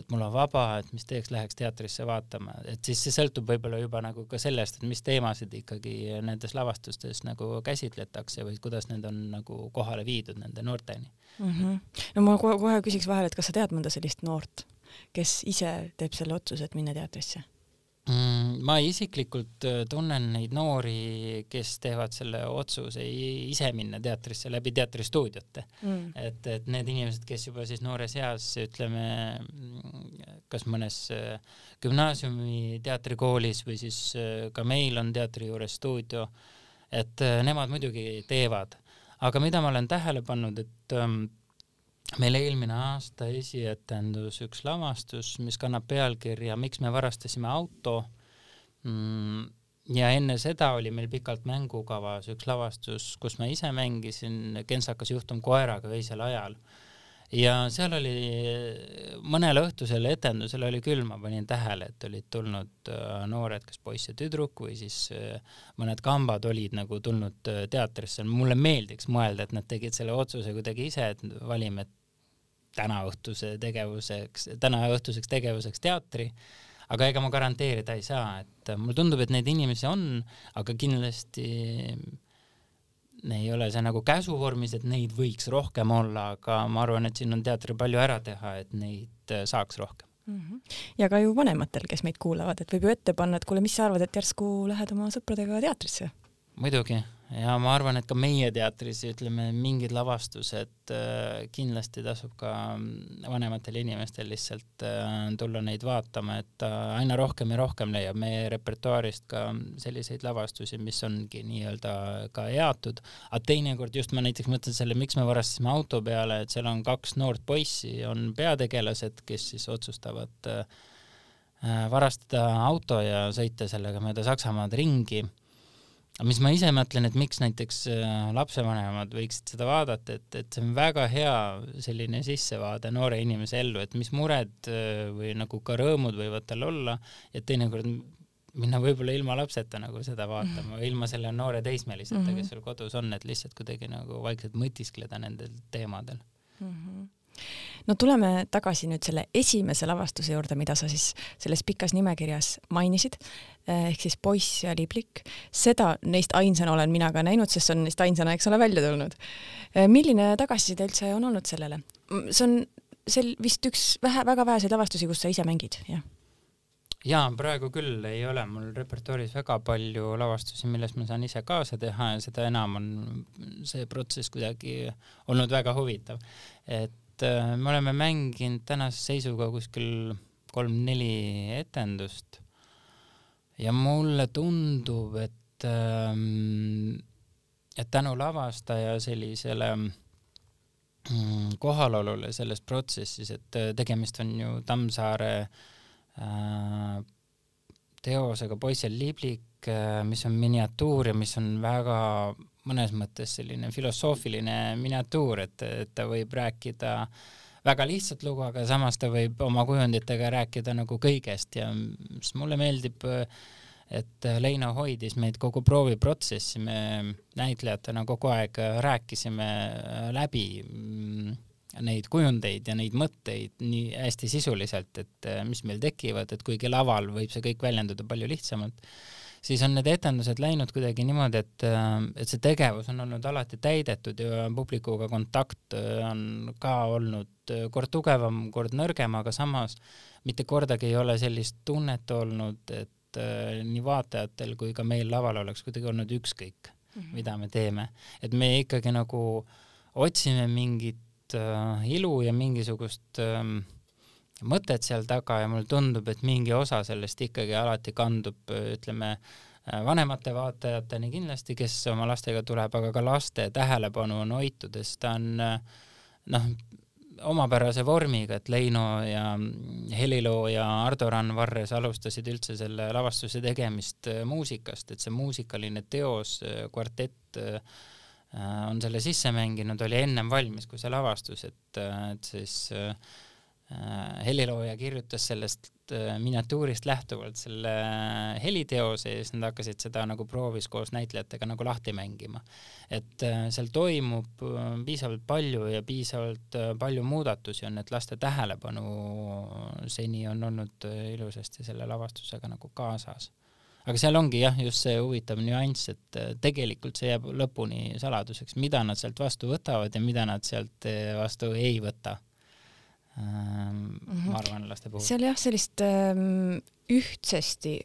et 0.00 0.12
mul 0.12 0.22
on 0.24 0.32
vaba, 0.32 0.64
et 0.80 0.92
mis 0.96 1.04
teeks, 1.08 1.30
läheks 1.32 1.58
teatrisse 1.58 2.06
vaatama, 2.08 2.54
et 2.72 2.84
siis 2.86 3.02
see 3.04 3.14
sõltub 3.14 3.48
võib-olla 3.48 3.80
juba 3.80 4.00
nagu 4.04 4.24
ka 4.28 4.40
sellest, 4.40 4.78
et 4.78 4.88
mis 4.88 5.02
teemasid 5.04 5.52
ikkagi 5.60 5.94
nendes 6.24 6.54
lavastustes 6.56 7.24
nagu 7.28 7.52
käsitletakse 7.64 8.46
või 8.46 8.56
kuidas 8.62 8.88
need 8.88 9.04
on 9.08 9.26
nagu 9.34 9.62
kohale 9.76 10.06
viidud 10.08 10.40
nende 10.40 10.64
noorteni 10.64 11.10
mm. 11.38 11.52
-hmm. 11.52 12.04
no 12.16 12.24
ma 12.24 12.38
kohe, 12.40 12.56
kohe 12.62 12.80
küsiks 12.86 13.08
vahele, 13.10 13.28
et 13.28 13.36
kas 13.36 13.50
sa 13.50 13.56
tead 13.56 13.76
mõnda 13.76 13.92
sellist 13.92 14.24
noort, 14.24 14.64
kes 15.12 15.40
ise 15.50 15.72
teeb 15.96 16.14
selle 16.16 16.36
otsuse, 16.36 16.64
et 16.64 16.78
minna 16.78 16.94
teatrisse? 16.96 17.42
mm,? 18.10 18.60
ma 18.66 18.76
isiklikult 18.82 19.64
äh, 19.68 19.82
tunnen 19.90 20.30
neid 20.34 20.54
noori, 20.56 21.46
kes 21.50 21.76
teevad 21.84 22.14
selle 22.14 22.42
otsuse 22.48 23.04
ise 23.04 23.70
minna 23.76 24.00
teatrisse 24.02 24.50
läbi 24.52 24.72
teatristuudiote 24.76 25.64
mm.. 25.82 26.12
et, 26.18 26.50
et 26.54 26.70
need 26.70 26.92
inimesed, 26.92 27.24
kes 27.28 27.48
juba 27.50 27.66
siis 27.68 27.82
noores 27.84 28.16
eas, 28.18 28.50
ütleme, 28.62 29.04
kas 30.52 30.66
mõnes 30.70 31.02
äh, 31.16 31.58
gümnaasiumi 31.82 32.80
teatrikoolis 32.84 33.64
või 33.68 33.80
siis 33.80 34.00
äh, 34.18 34.48
ka 34.54 34.64
meil 34.66 34.98
on 35.00 35.12
teatri 35.16 35.50
juures 35.50 35.76
stuudio, 35.80 36.26
et 36.90 37.22
nemad 37.46 37.70
muidugi 37.70 38.24
teevad, 38.26 38.74
aga 39.22 39.42
mida 39.42 39.60
ma 39.62 39.70
olen 39.70 39.86
tähele 39.88 40.24
pannud, 40.26 40.58
et 40.58 40.94
ähm, 40.98 41.22
meil 42.18 42.38
eelmine 42.38 42.74
aasta 42.74 43.28
esietendus 43.30 44.40
üks 44.46 44.64
lavastus, 44.66 45.36
mis 45.44 45.58
kannab 45.60 45.86
pealkirja 45.90 46.56
Miks 46.58 46.80
me 46.82 46.92
varastasime 46.92 47.48
auto 47.48 48.00
mm,. 48.82 49.44
ja 49.94 50.10
enne 50.16 50.38
seda 50.42 50.72
oli 50.78 50.90
meil 50.90 51.10
pikalt 51.12 51.46
mängukavas 51.48 52.30
üks 52.34 52.48
lavastus, 52.50 53.12
kus 53.22 53.38
ma 53.38 53.46
ise 53.50 53.70
mängisin 53.76 54.64
Kentsakas 54.66 55.14
juhtum 55.14 55.42
koeraga 55.44 55.92
öisel 55.94 56.20
ajal. 56.26 56.56
Ja 57.32 57.54
seal 57.70 57.94
oli 57.94 58.14
mõnel 59.30 59.60
õhtusel 59.62 60.08
etendusel 60.10 60.64
oli 60.66 60.80
küll, 60.84 61.02
ma 61.06 61.18
panin 61.20 61.46
tähele, 61.48 61.90
et 61.92 62.06
olid 62.08 62.26
tulnud 62.32 62.90
äh, 62.90 63.26
noored, 63.30 63.64
kas 63.66 63.78
poiss 63.82 64.10
ja 64.10 64.16
tüdruk 64.18 64.64
või 64.64 64.74
siis 64.78 64.96
äh, 65.14 65.58
mõned 65.80 66.02
kambad 66.04 66.46
olid 66.50 66.74
nagu 66.78 67.00
tulnud 67.00 67.50
äh, 67.52 67.62
teatrisse. 67.70 68.24
mulle 68.26 68.56
meeldiks 68.58 69.08
mõelda, 69.08 69.46
et 69.46 69.54
nad 69.56 69.68
tegid 69.70 69.96
selle 69.96 70.16
otsuse 70.16 70.54
kuidagi 70.56 70.88
ise, 70.90 71.12
et 71.14 71.24
valime, 71.46 71.86
tänaõhtuse 72.76 73.56
tegevuseks, 73.58 74.48
tänaõhtuseks 74.62 75.30
tegevuseks 75.30 75.82
teatri, 75.82 76.28
aga 76.94 77.08
ega 77.10 77.22
ma 77.22 77.30
garanteerida 77.30 77.96
ei 77.98 78.04
saa, 78.06 78.40
et 78.44 78.70
mulle 78.78 78.94
tundub, 78.94 79.22
et 79.22 79.32
neid 79.34 79.48
inimesi 79.50 79.88
on, 79.90 80.20
aga 80.58 80.74
kindlasti 80.78 81.48
ei 83.24 83.52
ole 83.52 83.70
see 83.70 83.82
nagu 83.84 84.02
käsuvormis, 84.06 84.74
et 84.78 84.84
neid 84.88 85.12
võiks 85.16 85.50
rohkem 85.52 85.90
olla, 85.94 86.30
aga 86.36 86.62
ma 86.68 86.84
arvan, 86.86 87.06
et 87.06 87.20
siin 87.20 87.36
on 87.36 87.42
teatril 87.46 87.76
palju 87.80 88.00
ära 88.00 88.20
teha, 88.24 88.56
et 88.62 88.72
neid 88.72 89.34
saaks 89.44 89.78
rohkem 89.78 90.08
mm. 90.26 90.40
-hmm. 90.40 90.60
ja 90.98 91.08
ka 91.08 91.18
ju 91.18 91.34
vanematel, 91.36 91.86
kes 91.88 92.02
meid 92.02 92.18
kuulavad, 92.18 92.60
et 92.60 92.72
võib 92.72 92.88
ju 92.88 92.94
ette 92.96 93.14
panna, 93.14 93.36
et 93.36 93.44
kuule, 93.44 93.60
mis 93.60 93.76
sa 93.76 93.86
arvad, 93.86 94.02
et 94.02 94.16
järsku 94.16 94.68
lähed 94.68 94.92
oma 94.92 95.10
sõpradega 95.10 95.60
teatrisse? 95.60 96.10
muidugi 96.56 97.02
ja 97.30 97.54
ma 97.62 97.74
arvan, 97.76 97.98
et 98.00 98.08
ka 98.08 98.16
meie 98.18 98.48
teatris 98.54 99.04
ütleme, 99.06 99.50
mingid 99.54 99.92
lavastused 99.94 100.92
äh, 100.94 101.44
kindlasti 101.54 102.02
tasub 102.02 102.32
ka 102.40 102.52
vanematel 103.30 103.78
inimestel 103.82 104.30
lihtsalt 104.32 104.84
äh, 104.86 105.14
tulla 105.38 105.62
neid 105.64 105.84
vaatama, 105.86 106.40
et 106.42 106.66
äh, 106.66 106.76
aina 106.98 107.18
rohkem 107.20 107.54
ja 107.54 107.60
rohkem 107.62 107.94
leiab 107.94 108.18
meie 108.18 108.48
repertuaarist 108.54 109.28
ka 109.30 109.46
selliseid 109.82 110.26
lavastusi, 110.26 110.80
mis 110.82 111.00
ongi 111.06 111.44
nii-öelda 111.46 111.94
ka 112.34 112.48
eatud, 112.50 113.02
aga 113.30 113.42
teinekord 113.52 113.94
just 113.94 114.14
ma 114.16 114.24
näiteks 114.26 114.50
mõtlen 114.50 114.76
selle, 114.76 114.98
miks 114.98 115.18
me 115.18 115.26
varastasime 115.28 115.70
auto 115.70 116.02
peale, 116.06 116.42
et 116.42 116.54
seal 116.54 116.66
on 116.70 116.82
kaks 116.86 117.14
noort 117.20 117.44
poissi, 117.46 118.00
on 118.08 118.32
peategelased, 118.36 119.22
kes 119.28 119.52
siis 119.54 119.68
otsustavad 119.70 120.54
varastada 121.92 122.46
auto 122.64 123.02
ja 123.04 123.26
sõita 123.36 123.66
sellega 123.68 124.00
mööda 124.00 124.24
Saksamaad 124.24 124.72
ringi 124.80 125.20
aga 126.20 126.28
mis 126.28 126.38
ma 126.44 126.50
ise 126.52 126.68
mõtlen, 126.76 127.08
et 127.08 127.14
miks 127.16 127.38
näiteks 127.40 127.78
äh, 127.88 128.08
lapsevanemad 128.36 129.14
võiksid 129.16 129.54
seda 129.54 129.64
vaadata, 129.64 130.18
et, 130.20 130.36
et 130.36 130.52
see 130.52 130.60
on 130.66 130.74
väga 130.76 131.06
hea 131.08 131.36
selline 131.80 132.20
sissevaade 132.26 132.90
noore 132.92 133.22
inimese 133.24 133.62
ellu, 133.62 133.80
et 133.80 133.96
mis 133.96 134.12
mured 134.12 134.68
äh, 134.68 135.08
või 135.16 135.32
nagu 135.40 135.62
ka 135.64 135.78
rõõmud 135.80 136.18
võivad 136.20 136.44
tal 136.50 136.66
olla, 136.68 136.98
et 137.32 137.46
teinekord 137.48 137.88
minna 138.60 138.80
võib-olla 138.82 139.14
ilma 139.16 139.38
lapseta 139.38 139.80
nagu 139.80 140.02
seda 140.04 140.26
vaatama 140.28 140.76
või 140.76 140.90
ilma 140.90 141.08
selle 141.08 141.32
noore 141.32 141.62
teismeliseta 141.64 142.18
mm, 142.18 142.26
-hmm. 142.26 142.42
kes 142.42 142.52
sul 142.52 142.60
kodus 142.66 142.98
on, 142.98 143.14
et 143.16 143.24
lihtsalt 143.24 143.54
kuidagi 143.56 143.88
nagu 143.88 144.20
vaikselt 144.24 144.58
mõtiskleda 144.58 145.22
nendel 145.22 145.54
teemadel 145.72 146.20
mm. 146.60 146.68
-hmm 146.68 147.08
no 147.88 147.96
tuleme 147.98 148.46
tagasi 148.50 148.88
nüüd 148.90 149.04
selle 149.06 149.26
esimese 149.34 149.88
lavastuse 149.88 150.34
juurde, 150.34 150.58
mida 150.58 150.76
sa 150.78 150.88
siis 150.90 151.12
selles 151.38 151.64
pikas 151.66 151.94
nimekirjas 151.96 152.58
mainisid, 152.76 153.18
ehk 153.70 154.00
siis 154.00 154.18
Poiss 154.20 154.64
ja 154.64 154.74
liblik. 154.78 155.24
seda 155.52 155.94
neist 156.04 156.34
ainsana 156.34 156.72
olen 156.72 156.90
mina 156.90 157.12
ka 157.12 157.24
näinud, 157.26 157.50
sest 157.50 157.70
see 157.70 157.76
on 157.76 157.84
neist 157.86 158.00
ainsana, 158.00 158.34
eks 158.36 158.46
ole, 158.50 158.58
välja 158.58 158.84
tulnud. 158.84 159.16
milline 159.88 160.34
tagasiside 160.36 160.86
üldse 160.88 161.14
on 161.14 161.24
olnud 161.24 161.46
sellele? 161.46 161.82
see 162.30 162.46
on 162.46 162.56
sel 163.10 163.34
vist 163.42 163.66
üks 163.66 163.98
vähe, 164.02 164.24
väga 164.26 164.46
väheseid 164.46 164.72
lavastusi, 164.72 165.08
kus 165.10 165.22
sa 165.22 165.30
ise 165.32 165.44
mängid, 165.46 165.80
jah? 165.88 166.02
jaa, 167.06 167.24
praegu 167.36 167.70
küll 167.72 168.04
ei 168.04 168.20
ole 168.28 168.42
mul 168.48 168.72
repertuaaris 168.76 169.32
väga 169.38 169.56
palju 169.64 170.14
lavastusi, 170.20 170.68
milles 170.68 170.92
ma 170.98 171.06
saan 171.08 171.24
ise 171.24 171.42
kaasa 171.48 171.78
teha 171.80 172.10
ja 172.14 172.18
seda 172.20 172.44
enam 172.50 172.76
on 172.76 172.90
see 173.68 173.86
protsess 173.88 174.32
kuidagi 174.32 174.82
olnud 175.32 175.52
väga 175.52 175.74
huvitav. 175.78 176.20
et 176.66 176.92
et 177.20 177.26
äh, 177.28 177.56
me 177.56 177.70
oleme 177.70 177.92
mänginud 177.92 178.62
tänase 178.64 179.00
seisuga 179.12 179.50
kuskil 179.52 180.14
kolm-neli 180.52 181.52
etendust. 181.58 182.40
Ja 183.60 183.72
mulle 183.76 184.26
tundub, 184.32 185.16
et 185.20 185.64
ähm, 185.68 186.96
et 187.76 187.90
tänu 187.90 188.14
lavastaja 188.18 188.96
sellisele 189.00 189.68
mm, 189.76 191.58
kohalolule 191.58 192.32
selles 192.32 192.60
protsessis, 192.60 193.30
et 193.36 193.56
äh, 193.56 193.74
tegemist 193.76 194.20
on 194.24 194.32
ju 194.40 194.62
Tammsaare 194.66 195.32
äh, 195.40 196.98
teosega 198.02 198.56
Poiss 198.56 198.84
ja 198.84 198.90
liblik 198.90 199.46
mis 200.08 200.24
on 200.24 200.32
miniatuur 200.40 201.10
ja 201.10 201.12
mis 201.12 201.36
on 201.36 201.58
väga 201.60 201.96
mõnes 202.68 202.92
mõttes 202.92 203.36
selline 203.38 203.70
filosoofiline 203.72 204.56
miniatuur, 204.80 205.44
et, 205.46 205.62
et 205.84 205.94
ta 205.94 206.06
võib 206.10 206.32
rääkida 206.36 206.94
väga 207.64 207.86
lihtsat 207.88 208.24
lugu, 208.24 208.44
aga 208.46 208.64
samas 208.68 208.98
ta 209.00 209.10
võib 209.12 209.40
oma 209.44 209.64
kujunditega 209.68 210.30
rääkida 210.36 210.74
nagu 210.76 211.00
kõigest 211.00 211.60
ja 211.60 211.70
mis 211.74 212.32
mulle 212.38 212.58
meeldib, 212.60 213.04
et 213.90 214.28
Leino 214.38 214.70
hoidis 214.76 215.16
meid 215.20 215.38
kogu 215.42 215.64
prooviprotsessi, 215.66 216.60
me 216.62 216.80
näitlejatena 217.40 218.04
kogu 218.08 218.30
aeg 218.32 218.60
rääkisime 218.86 219.48
läbi 220.14 220.46
neid 221.80 222.08
kujundeid 222.10 222.66
ja 222.66 222.74
neid 222.74 222.96
mõtteid 222.98 223.62
nii 223.62 223.94
hästi 223.94 224.28
sisuliselt, 224.30 225.02
et 225.04 225.30
mis 225.46 225.62
meil 225.68 225.80
tekivad, 225.82 226.32
et 226.32 226.42
kuigi 226.46 226.70
laval 226.70 227.12
võib 227.14 227.30
see 227.32 227.44
kõik 227.44 227.62
väljenduda 227.66 228.06
palju 228.08 228.30
lihtsamalt 228.30 228.88
siis 229.40 229.62
on 229.64 229.74
need 229.74 229.88
etendused 229.88 230.40
läinud 230.42 230.72
kuidagi 230.74 231.04
niimoodi, 231.08 231.40
et, 231.40 231.64
et 232.20 232.28
see 232.28 232.42
tegevus 232.44 232.90
on 232.92 233.04
olnud 233.06 233.24
alati 233.30 233.58
täidetud 233.62 234.20
ja 234.20 234.46
publikuga 234.54 235.08
kontakt 235.08 235.76
äh, 235.76 236.02
on 236.10 236.52
ka 236.60 236.74
olnud 236.92 237.54
äh, 237.54 237.66
kord 237.72 237.92
tugevam, 237.92 238.48
kord 238.54 238.76
nõrgem, 238.76 239.16
aga 239.20 239.32
samas 239.34 239.78
mitte 240.28 240.44
kordagi 240.48 240.90
ei 240.90 240.98
ole 241.00 241.16
sellist 241.20 241.62
tunnet 241.64 242.12
olnud, 242.14 242.74
et 242.76 243.20
äh, 243.20 243.62
nii 243.64 243.84
vaatajatel 243.84 244.56
kui 244.60 244.76
ka 244.76 244.84
meil 244.84 245.10
laval 245.10 245.42
oleks 245.44 245.64
kuidagi 245.66 245.88
olnud 245.92 246.12
ükskõik 246.20 246.70
mm, 246.70 247.00
-hmm. 247.00 247.12
mida 247.16 247.36
me 247.40 247.48
teeme. 247.48 247.88
et 248.22 248.32
me 248.32 248.58
ikkagi 248.60 248.92
nagu 248.92 249.46
otsime 249.94 250.46
mingit 250.46 251.34
äh, 251.34 251.88
ilu 251.88 252.20
ja 252.22 252.32
mingisugust 252.32 253.18
äh, 253.18 253.44
mõtet 254.46 254.86
seal 254.86 255.06
taga 255.08 255.40
ja 255.42 255.48
mulle 255.50 255.68
tundub, 255.68 256.08
et 256.08 256.24
mingi 256.26 256.52
osa 256.56 256.82
sellest 256.86 257.20
ikkagi 257.28 257.54
alati 257.56 257.94
kandub, 257.96 258.40
ütleme, 258.74 259.14
vanemate 259.84 260.34
vaatajateni 260.34 261.10
kindlasti, 261.12 261.54
kes 261.58 261.76
oma 261.92 262.08
lastega 262.08 262.42
tuleb, 262.46 262.74
aga 262.74 262.92
ka 262.94 263.04
laste 263.04 263.50
tähelepanu 263.54 264.22
on 264.24 264.36
hoitud, 264.38 264.76
sest 264.80 265.00
ta 265.04 265.14
on 265.18 265.30
noh, 265.36 266.50
omapärase 267.30 267.84
vormiga, 267.84 268.38
et 268.40 268.48
Leino 268.48 268.84
ja 269.04 269.24
helilooja 269.92 270.64
Ardo 270.86 271.10
Randvarres 271.12 271.74
alustasid 271.76 272.28
üldse 272.32 272.56
selle 272.56 272.88
lavastuse 272.96 273.42
tegemist 273.44 274.08
muusikast, 274.24 274.94
et 274.94 275.04
see 275.04 275.12
muusikaline 275.12 275.84
teos, 275.90 276.38
kvartett 276.72 277.40
on 278.40 278.78
selle 278.80 279.02
sisse 279.02 279.32
mänginud, 279.34 279.80
oli 279.84 280.00
ennem 280.00 280.30
valmis 280.30 280.68
kui 280.70 280.78
see 280.80 280.90
lavastus, 280.92 281.44
et, 281.50 281.80
et 281.82 282.30
siis 282.32 282.54
äh, 282.72 282.94
Äh, 282.94 283.29
helilooja 284.24 284.76
kirjutas 284.76 285.26
sellest 285.26 285.68
äh, 285.92 286.18
miniatuurist 286.18 286.86
lähtuvalt 286.86 287.36
selle 287.36 287.70
äh, 287.80 288.42
heliteose 288.42 289.12
ja 289.12 289.24
siis 289.24 289.32
nad 289.36 289.50
hakkasid 289.50 289.78
seda 289.78 290.02
nagu 290.10 290.24
proovis 290.26 290.68
koos 290.68 290.90
näitlejatega 290.92 291.46
nagu 291.46 291.64
lahti 291.64 291.92
mängima. 291.94 292.40
et 292.90 293.22
seal 293.54 293.68
toimub 293.72 294.42
piisavalt 294.86 295.22
palju 295.26 295.66
ja 295.70 295.82
piisavalt 295.82 296.56
palju 296.78 297.02
muudatusi 297.02 297.66
on, 297.66 297.78
et 297.78 297.90
laste 297.90 298.16
tähelepanu 298.16 298.82
seni 299.86 300.26
on 300.28 300.42
olnud 300.44 300.88
ilusasti 301.12 301.64
selle 301.64 301.86
lavastusega 301.86 302.48
nagu 302.50 302.70
kaasas 302.74 303.30
aga 303.86 303.98
seal 303.98 304.16
ongi 304.16 304.40
jah, 304.42 304.58
just 304.58 304.82
see 304.82 304.96
huvitav 304.98 305.38
nüanss, 305.42 305.92
et 305.94 306.18
tegelikult 306.42 306.98
see 306.98 307.12
jääb 307.12 307.30
lõpuni 307.38 307.94
saladuseks, 308.02 308.58
mida 308.60 308.82
nad 308.84 308.98
sealt 308.98 309.22
vastu 309.22 309.50
võtavad 309.50 309.94
ja 309.94 310.02
mida 310.02 310.26
nad 310.28 310.44
sealt 310.46 310.90
vastu 311.18 311.52
ei 311.54 311.78
võta. 311.82 312.18
Ma 313.16 314.38
arvan, 314.38 314.68
laste 314.70 314.90
puhul. 314.90 315.04
seal 315.04 315.24
jah, 315.26 315.38
sellist 315.38 315.82
ähm, 315.84 316.60
ühtsesti 316.90 317.76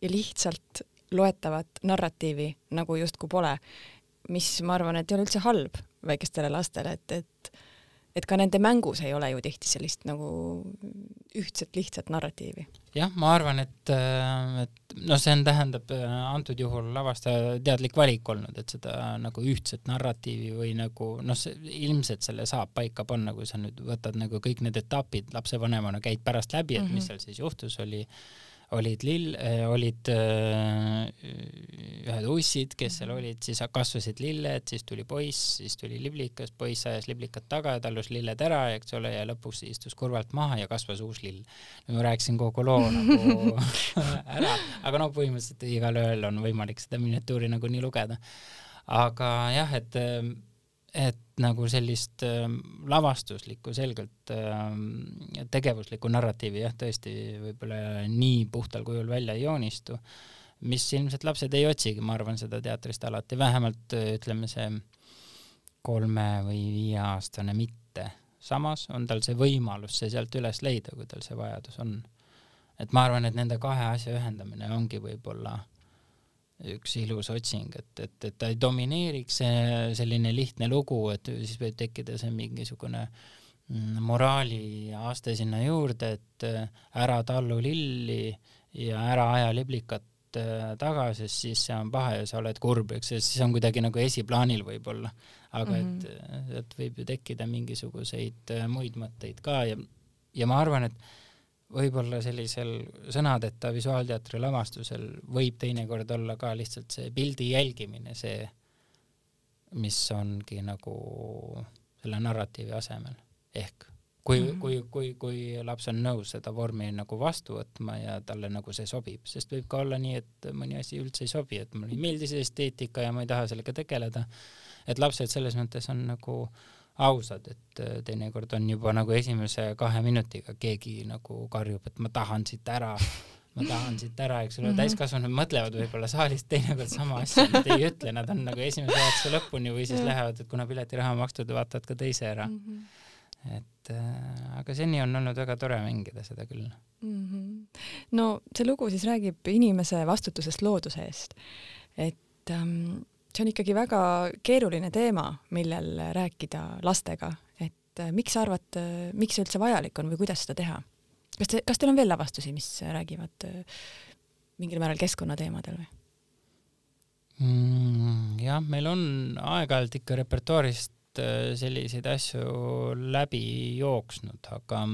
ja 0.00 0.10
lihtsalt 0.10 0.82
loetavat 1.14 1.82
narratiivi 1.86 2.48
nagu 2.76 2.96
justkui 2.96 3.28
pole, 3.30 3.56
mis 4.30 4.48
ma 4.62 4.76
arvan, 4.78 5.00
et 5.00 5.10
ei 5.10 5.18
ole 5.18 5.26
üldse 5.26 5.42
halb 5.44 5.80
väikestele 6.06 6.50
lastele, 6.52 6.94
et, 6.96 7.20
et 7.20 7.52
et 8.16 8.26
ka 8.26 8.36
nende 8.38 8.58
mängus 8.62 9.02
ei 9.04 9.14
ole 9.14 9.30
ju 9.30 9.40
tihti 9.44 9.68
sellist 9.70 10.04
nagu 10.08 10.28
ühtset 11.38 11.76
lihtsat 11.78 12.10
narratiivi. 12.10 12.66
jah, 12.94 13.12
ma 13.14 13.34
arvan, 13.36 13.62
et, 13.62 13.92
et 13.92 14.94
noh, 15.06 15.20
see 15.20 15.34
on, 15.36 15.44
tähendab 15.46 15.92
antud 15.94 16.58
juhul 16.58 16.90
lavastaja 16.94 17.54
teadlik 17.64 17.94
valik 17.96 18.28
olnud, 18.34 18.58
et 18.58 18.74
seda 18.74 19.14
nagu 19.22 19.44
ühtset 19.46 19.86
narratiivi 19.90 20.50
või 20.58 20.74
nagu 20.78 21.12
noh, 21.22 21.38
see 21.38 21.54
ilmselt 21.86 22.26
selle 22.26 22.46
saab 22.50 22.74
paika 22.74 23.06
panna, 23.06 23.34
kui 23.36 23.46
sa 23.46 23.60
nüüd 23.62 23.78
võtad 23.86 24.18
nagu 24.18 24.42
kõik 24.42 24.64
need 24.66 24.80
etapid 24.82 25.30
lapsevanemana 25.36 26.02
käid 26.02 26.24
pärast 26.26 26.56
läbi, 26.56 26.80
et 26.80 26.90
mis 26.90 27.06
seal 27.06 27.22
siis 27.22 27.38
juhtus, 27.38 27.78
oli 27.84 28.02
olid 28.76 29.02
lill, 29.02 29.32
äh, 29.34 29.64
olid 29.66 30.08
äh, 30.12 31.08
ühed 32.06 32.26
ussid, 32.30 32.76
kes 32.78 33.00
seal 33.00 33.10
olid, 33.14 33.40
siis 33.42 33.62
kasvasid 33.74 34.22
lilled, 34.22 34.66
siis 34.70 34.84
tuli 34.86 35.02
poiss, 35.08 35.56
siis 35.58 35.74
tuli 35.80 35.98
liblikas, 36.02 36.52
poiss 36.56 36.86
ajas 36.86 37.08
liblikat 37.10 37.48
taga 37.50 37.74
ja 37.76 37.82
tallus 37.82 38.12
lilled 38.14 38.44
ära, 38.46 38.62
eks 38.76 38.94
ole, 38.98 39.12
ja 39.16 39.24
lõpuks 39.28 39.64
istus 39.66 39.96
kurvalt 39.98 40.34
maha 40.38 40.60
ja 40.62 40.70
kasvas 40.70 41.02
uus 41.02 41.22
lill. 41.24 41.42
ma 41.90 42.04
rääkisin 42.06 42.38
kogu 42.38 42.64
loo 42.66 42.86
nagu 42.94 43.56
ära, 44.38 44.54
aga 44.86 45.02
no 45.02 45.10
põhimõtteliselt 45.16 45.66
igalühel 45.66 46.30
on 46.30 46.38
võimalik 46.44 46.82
seda 46.82 47.02
miniatuuri 47.02 47.50
nagu 47.50 47.70
nii 47.70 47.82
lugeda. 47.82 48.20
aga 48.86 49.32
jah, 49.56 49.74
et 49.80 49.98
et 50.94 51.18
nagu 51.40 51.68
sellist 51.70 52.24
äh, 52.26 52.46
lavastuslikku, 52.90 53.72
selgelt 53.74 54.32
äh, 54.34 55.46
tegevuslikku 55.50 56.10
narratiivi 56.10 56.64
jah, 56.64 56.74
tõesti 56.76 57.14
võib-olla 57.40 58.04
nii 58.10 58.44
puhtal 58.52 58.84
kujul 58.86 59.08
välja 59.08 59.36
ei 59.38 59.44
joonistu, 59.46 59.98
mis 60.68 60.84
ilmselt 60.92 61.24
lapsed 61.24 61.54
ei 61.56 61.66
otsigi, 61.70 62.02
ma 62.04 62.16
arvan, 62.18 62.38
seda 62.38 62.60
teatrist 62.64 63.04
alati, 63.06 63.38
vähemalt 63.38 63.96
äh, 63.96 64.14
ütleme, 64.18 64.50
see 64.50 64.68
kolme 65.82 66.28
või 66.44 66.64
viieaastane 66.74 67.54
mitte. 67.56 68.10
samas 68.40 68.86
on 68.90 69.06
tal 69.06 69.22
see 69.22 69.36
võimalus 69.36 69.98
see 69.98 70.10
sealt 70.10 70.34
üles 70.34 70.62
leida, 70.62 70.92
kui 70.96 71.06
tal 71.06 71.22
see 71.22 71.36
vajadus 71.36 71.78
on. 71.78 72.02
et 72.78 72.92
ma 72.92 73.04
arvan, 73.04 73.24
et 73.24 73.34
nende 73.34 73.58
kahe 73.58 73.92
asja 73.94 74.16
ühendamine 74.16 74.68
ongi 74.74 74.98
võib-olla 74.98 75.54
äh, 75.54 75.79
üks 76.74 76.96
ilus 77.00 77.30
otsing, 77.32 77.74
et, 77.76 78.04
et, 78.04 78.16
et 78.28 78.36
ta 78.38 78.50
ei 78.50 78.58
domineeriks 78.60 79.40
selline 79.96 80.32
lihtne 80.34 80.68
lugu, 80.68 80.98
et 81.14 81.32
siis 81.40 81.56
võib 81.60 81.76
tekkida 81.78 82.18
see 82.20 82.32
mingisugune 82.34 83.06
mm, 83.70 84.00
moraali 84.04 84.92
aste 85.08 85.34
sinna 85.38 85.62
juurde, 85.64 86.14
et 86.18 86.46
äh, 86.48 86.84
ära 87.00 87.22
tallu 87.26 87.60
lilli 87.62 88.28
ja 88.80 89.04
ära 89.12 89.30
aja 89.38 89.54
liblikat 89.56 90.38
äh, 90.40 90.74
taga, 90.80 91.10
sest 91.16 91.46
siis 91.46 91.64
see 91.68 91.76
on 91.76 91.92
paha 91.92 92.20
ja 92.20 92.26
sa 92.28 92.40
oled 92.42 92.60
kurb, 92.62 92.92
eks, 92.98 93.14
siis 93.18 93.40
on 93.46 93.54
kuidagi 93.56 93.84
nagu 93.84 94.02
esiplaanil 94.02 94.66
võib-olla. 94.66 95.12
aga 95.50 95.72
mm 95.72 95.96
-hmm. 96.00 96.36
et, 96.36 96.58
et 96.58 96.76
võib 96.78 96.98
ju 96.98 97.04
tekkida 97.04 97.46
mingisuguseid 97.46 98.52
äh, 98.54 98.68
muid 98.68 98.96
mõtteid 98.96 99.40
ka 99.42 99.64
ja, 99.66 99.76
ja 100.34 100.46
ma 100.46 100.60
arvan, 100.60 100.84
et 100.84 100.94
võib-olla 101.74 102.20
sellisel 102.22 102.72
sõnadeta 103.12 103.70
visuaalteatri 103.74 104.40
lavastusel 104.42 105.06
võib 105.34 105.58
teinekord 105.60 106.10
olla 106.16 106.36
ka 106.40 106.52
lihtsalt 106.58 106.90
see 106.90 107.12
pildi 107.14 107.52
jälgimine, 107.52 108.14
see, 108.18 108.42
mis 109.78 109.98
ongi 110.14 110.60
nagu 110.66 110.96
selle 112.00 112.20
narratiivi 112.22 112.74
asemel. 112.74 113.14
ehk 113.54 113.86
kui 114.24 114.40
mm, 114.40 114.48
-hmm. 114.48 114.58
kui, 114.60 114.82
kui, 114.90 115.14
kui 115.14 115.38
laps 115.64 115.88
on 115.88 116.02
nõus 116.02 116.30
seda 116.34 116.52
vormi 116.54 116.90
nagu 116.92 117.18
vastu 117.18 117.56
võtma 117.56 117.96
ja 117.96 118.20
talle 118.20 118.48
nagu 118.48 118.72
see 118.72 118.86
sobib, 118.86 119.20
sest 119.24 119.52
võib 119.52 119.64
ka 119.68 119.78
olla 119.84 119.98
nii, 119.98 120.16
et 120.16 120.50
mõni 120.52 120.76
asi 120.78 121.00
üldse 121.00 121.24
ei 121.24 121.28
sobi, 121.28 121.58
et 121.58 121.74
mulle 121.74 121.94
ei 121.94 122.02
meeldi 122.02 122.26
see 122.26 122.40
esteetika 122.40 123.00
ja 123.00 123.12
ma 123.12 123.24
ei 123.24 123.26
taha 123.26 123.46
sellega 123.46 123.72
tegeleda. 123.72 124.26
et 124.86 124.98
lapsed 124.98 125.26
selles 125.26 125.56
mõttes 125.56 125.88
on 125.90 126.06
nagu 126.06 126.36
äh, 126.42 126.79
ausad, 127.00 127.48
et 127.50 127.82
äh, 127.82 127.98
teinekord 128.04 128.52
on 128.56 128.68
juba 128.70 128.92
nagu 128.96 129.12
esimese 129.16 129.72
kahe 129.80 130.02
minutiga 130.04 130.54
keegi 130.60 131.02
nagu 131.08 131.42
karjub, 131.52 131.86
et 131.86 132.00
ma 132.02 132.10
tahan 132.12 132.44
siit 132.48 132.68
ära, 132.68 132.92
ma 133.56 133.66
tahan 133.66 133.98
siit 134.00 134.20
ära, 134.20 134.42
eks 134.44 134.58
ole 134.58 134.68
mm 134.68 134.72
-hmm., 134.72 134.82
täiskasvanud 134.82 135.34
mõtlevad 135.40 135.78
võib-olla 135.80 136.10
saalist 136.10 136.48
teinekord 136.52 136.92
sama 136.92 137.22
asja, 137.24 137.46
nad 137.52 137.66
ei 137.66 137.88
ütle, 137.88 138.12
nad 138.16 138.30
on 138.30 138.44
nagu 138.48 138.64
esimese 138.66 138.96
vaatuse 138.96 139.34
lõpuni 139.36 139.74
või 139.76 139.86
siis 139.88 140.04
lähevad, 140.06 140.40
et 140.40 140.48
kuna 140.50 140.66
piletiraha 140.66 141.14
makstud, 141.22 141.52
vaatavad 141.56 141.88
ka 141.88 141.96
teise 142.04 142.28
ära 142.30 142.46
mm. 142.46 142.60
-hmm. 142.66 143.56
et 143.56 143.94
äh, 143.96 144.58
aga 144.60 144.74
seni 144.74 145.02
on 145.02 145.16
olnud 145.16 145.36
väga 145.36 145.56
tore 145.56 145.80
mängida 145.80 146.24
seda 146.24 146.46
küll 146.46 146.68
mm. 147.02 147.28
-hmm. 147.28 147.82
no 148.12 148.40
see 148.56 148.66
lugu 148.66 148.90
siis 148.90 149.04
räägib 149.08 149.48
inimese 149.48 150.04
vastutusest 150.06 150.62
looduse 150.62 151.04
eest, 151.04 151.34
et 151.96 152.50
ähm, 152.50 153.02
see 153.30 153.44
on 153.44 153.50
ikkagi 153.52 153.74
väga 153.76 154.00
keeruline 154.46 154.90
teema, 154.94 155.26
millel 155.56 155.92
rääkida 156.16 156.62
lastega, 156.86 157.30
et 157.62 158.02
äh, 158.02 158.12
miks 158.14 158.34
sa 158.36 158.44
arvad, 158.44 158.66
äh, 158.80 159.10
miks 159.16 159.38
see 159.38 159.44
üldse 159.46 159.60
vajalik 159.62 159.98
on 160.02 160.10
või 160.12 160.22
kuidas 160.24 160.44
seda 160.44 160.58
teha? 160.62 160.80
kas 161.40 161.48
te, 161.48 161.62
kas 161.64 161.78
teil 161.80 161.92
on 161.92 161.96
veel 162.00 162.10
lavastusi, 162.10 162.52
mis 162.52 162.68
räägivad 162.84 163.48
äh, 163.48 163.82
mingil 164.60 164.82
määral 164.82 165.00
keskkonnateemadel 165.00 165.78
või 165.78 165.86
mm,? 167.46 168.40
jah, 168.44 168.64
meil 168.64 168.90
on 168.90 169.04
aeg-ajalt 169.40 170.00
ikka 170.02 170.18
repertuaarist 170.24 170.96
selliseid 171.58 172.06
asju 172.06 172.42
läbi 173.10 173.40
jooksnud, 173.80 174.46
aga 174.54 174.84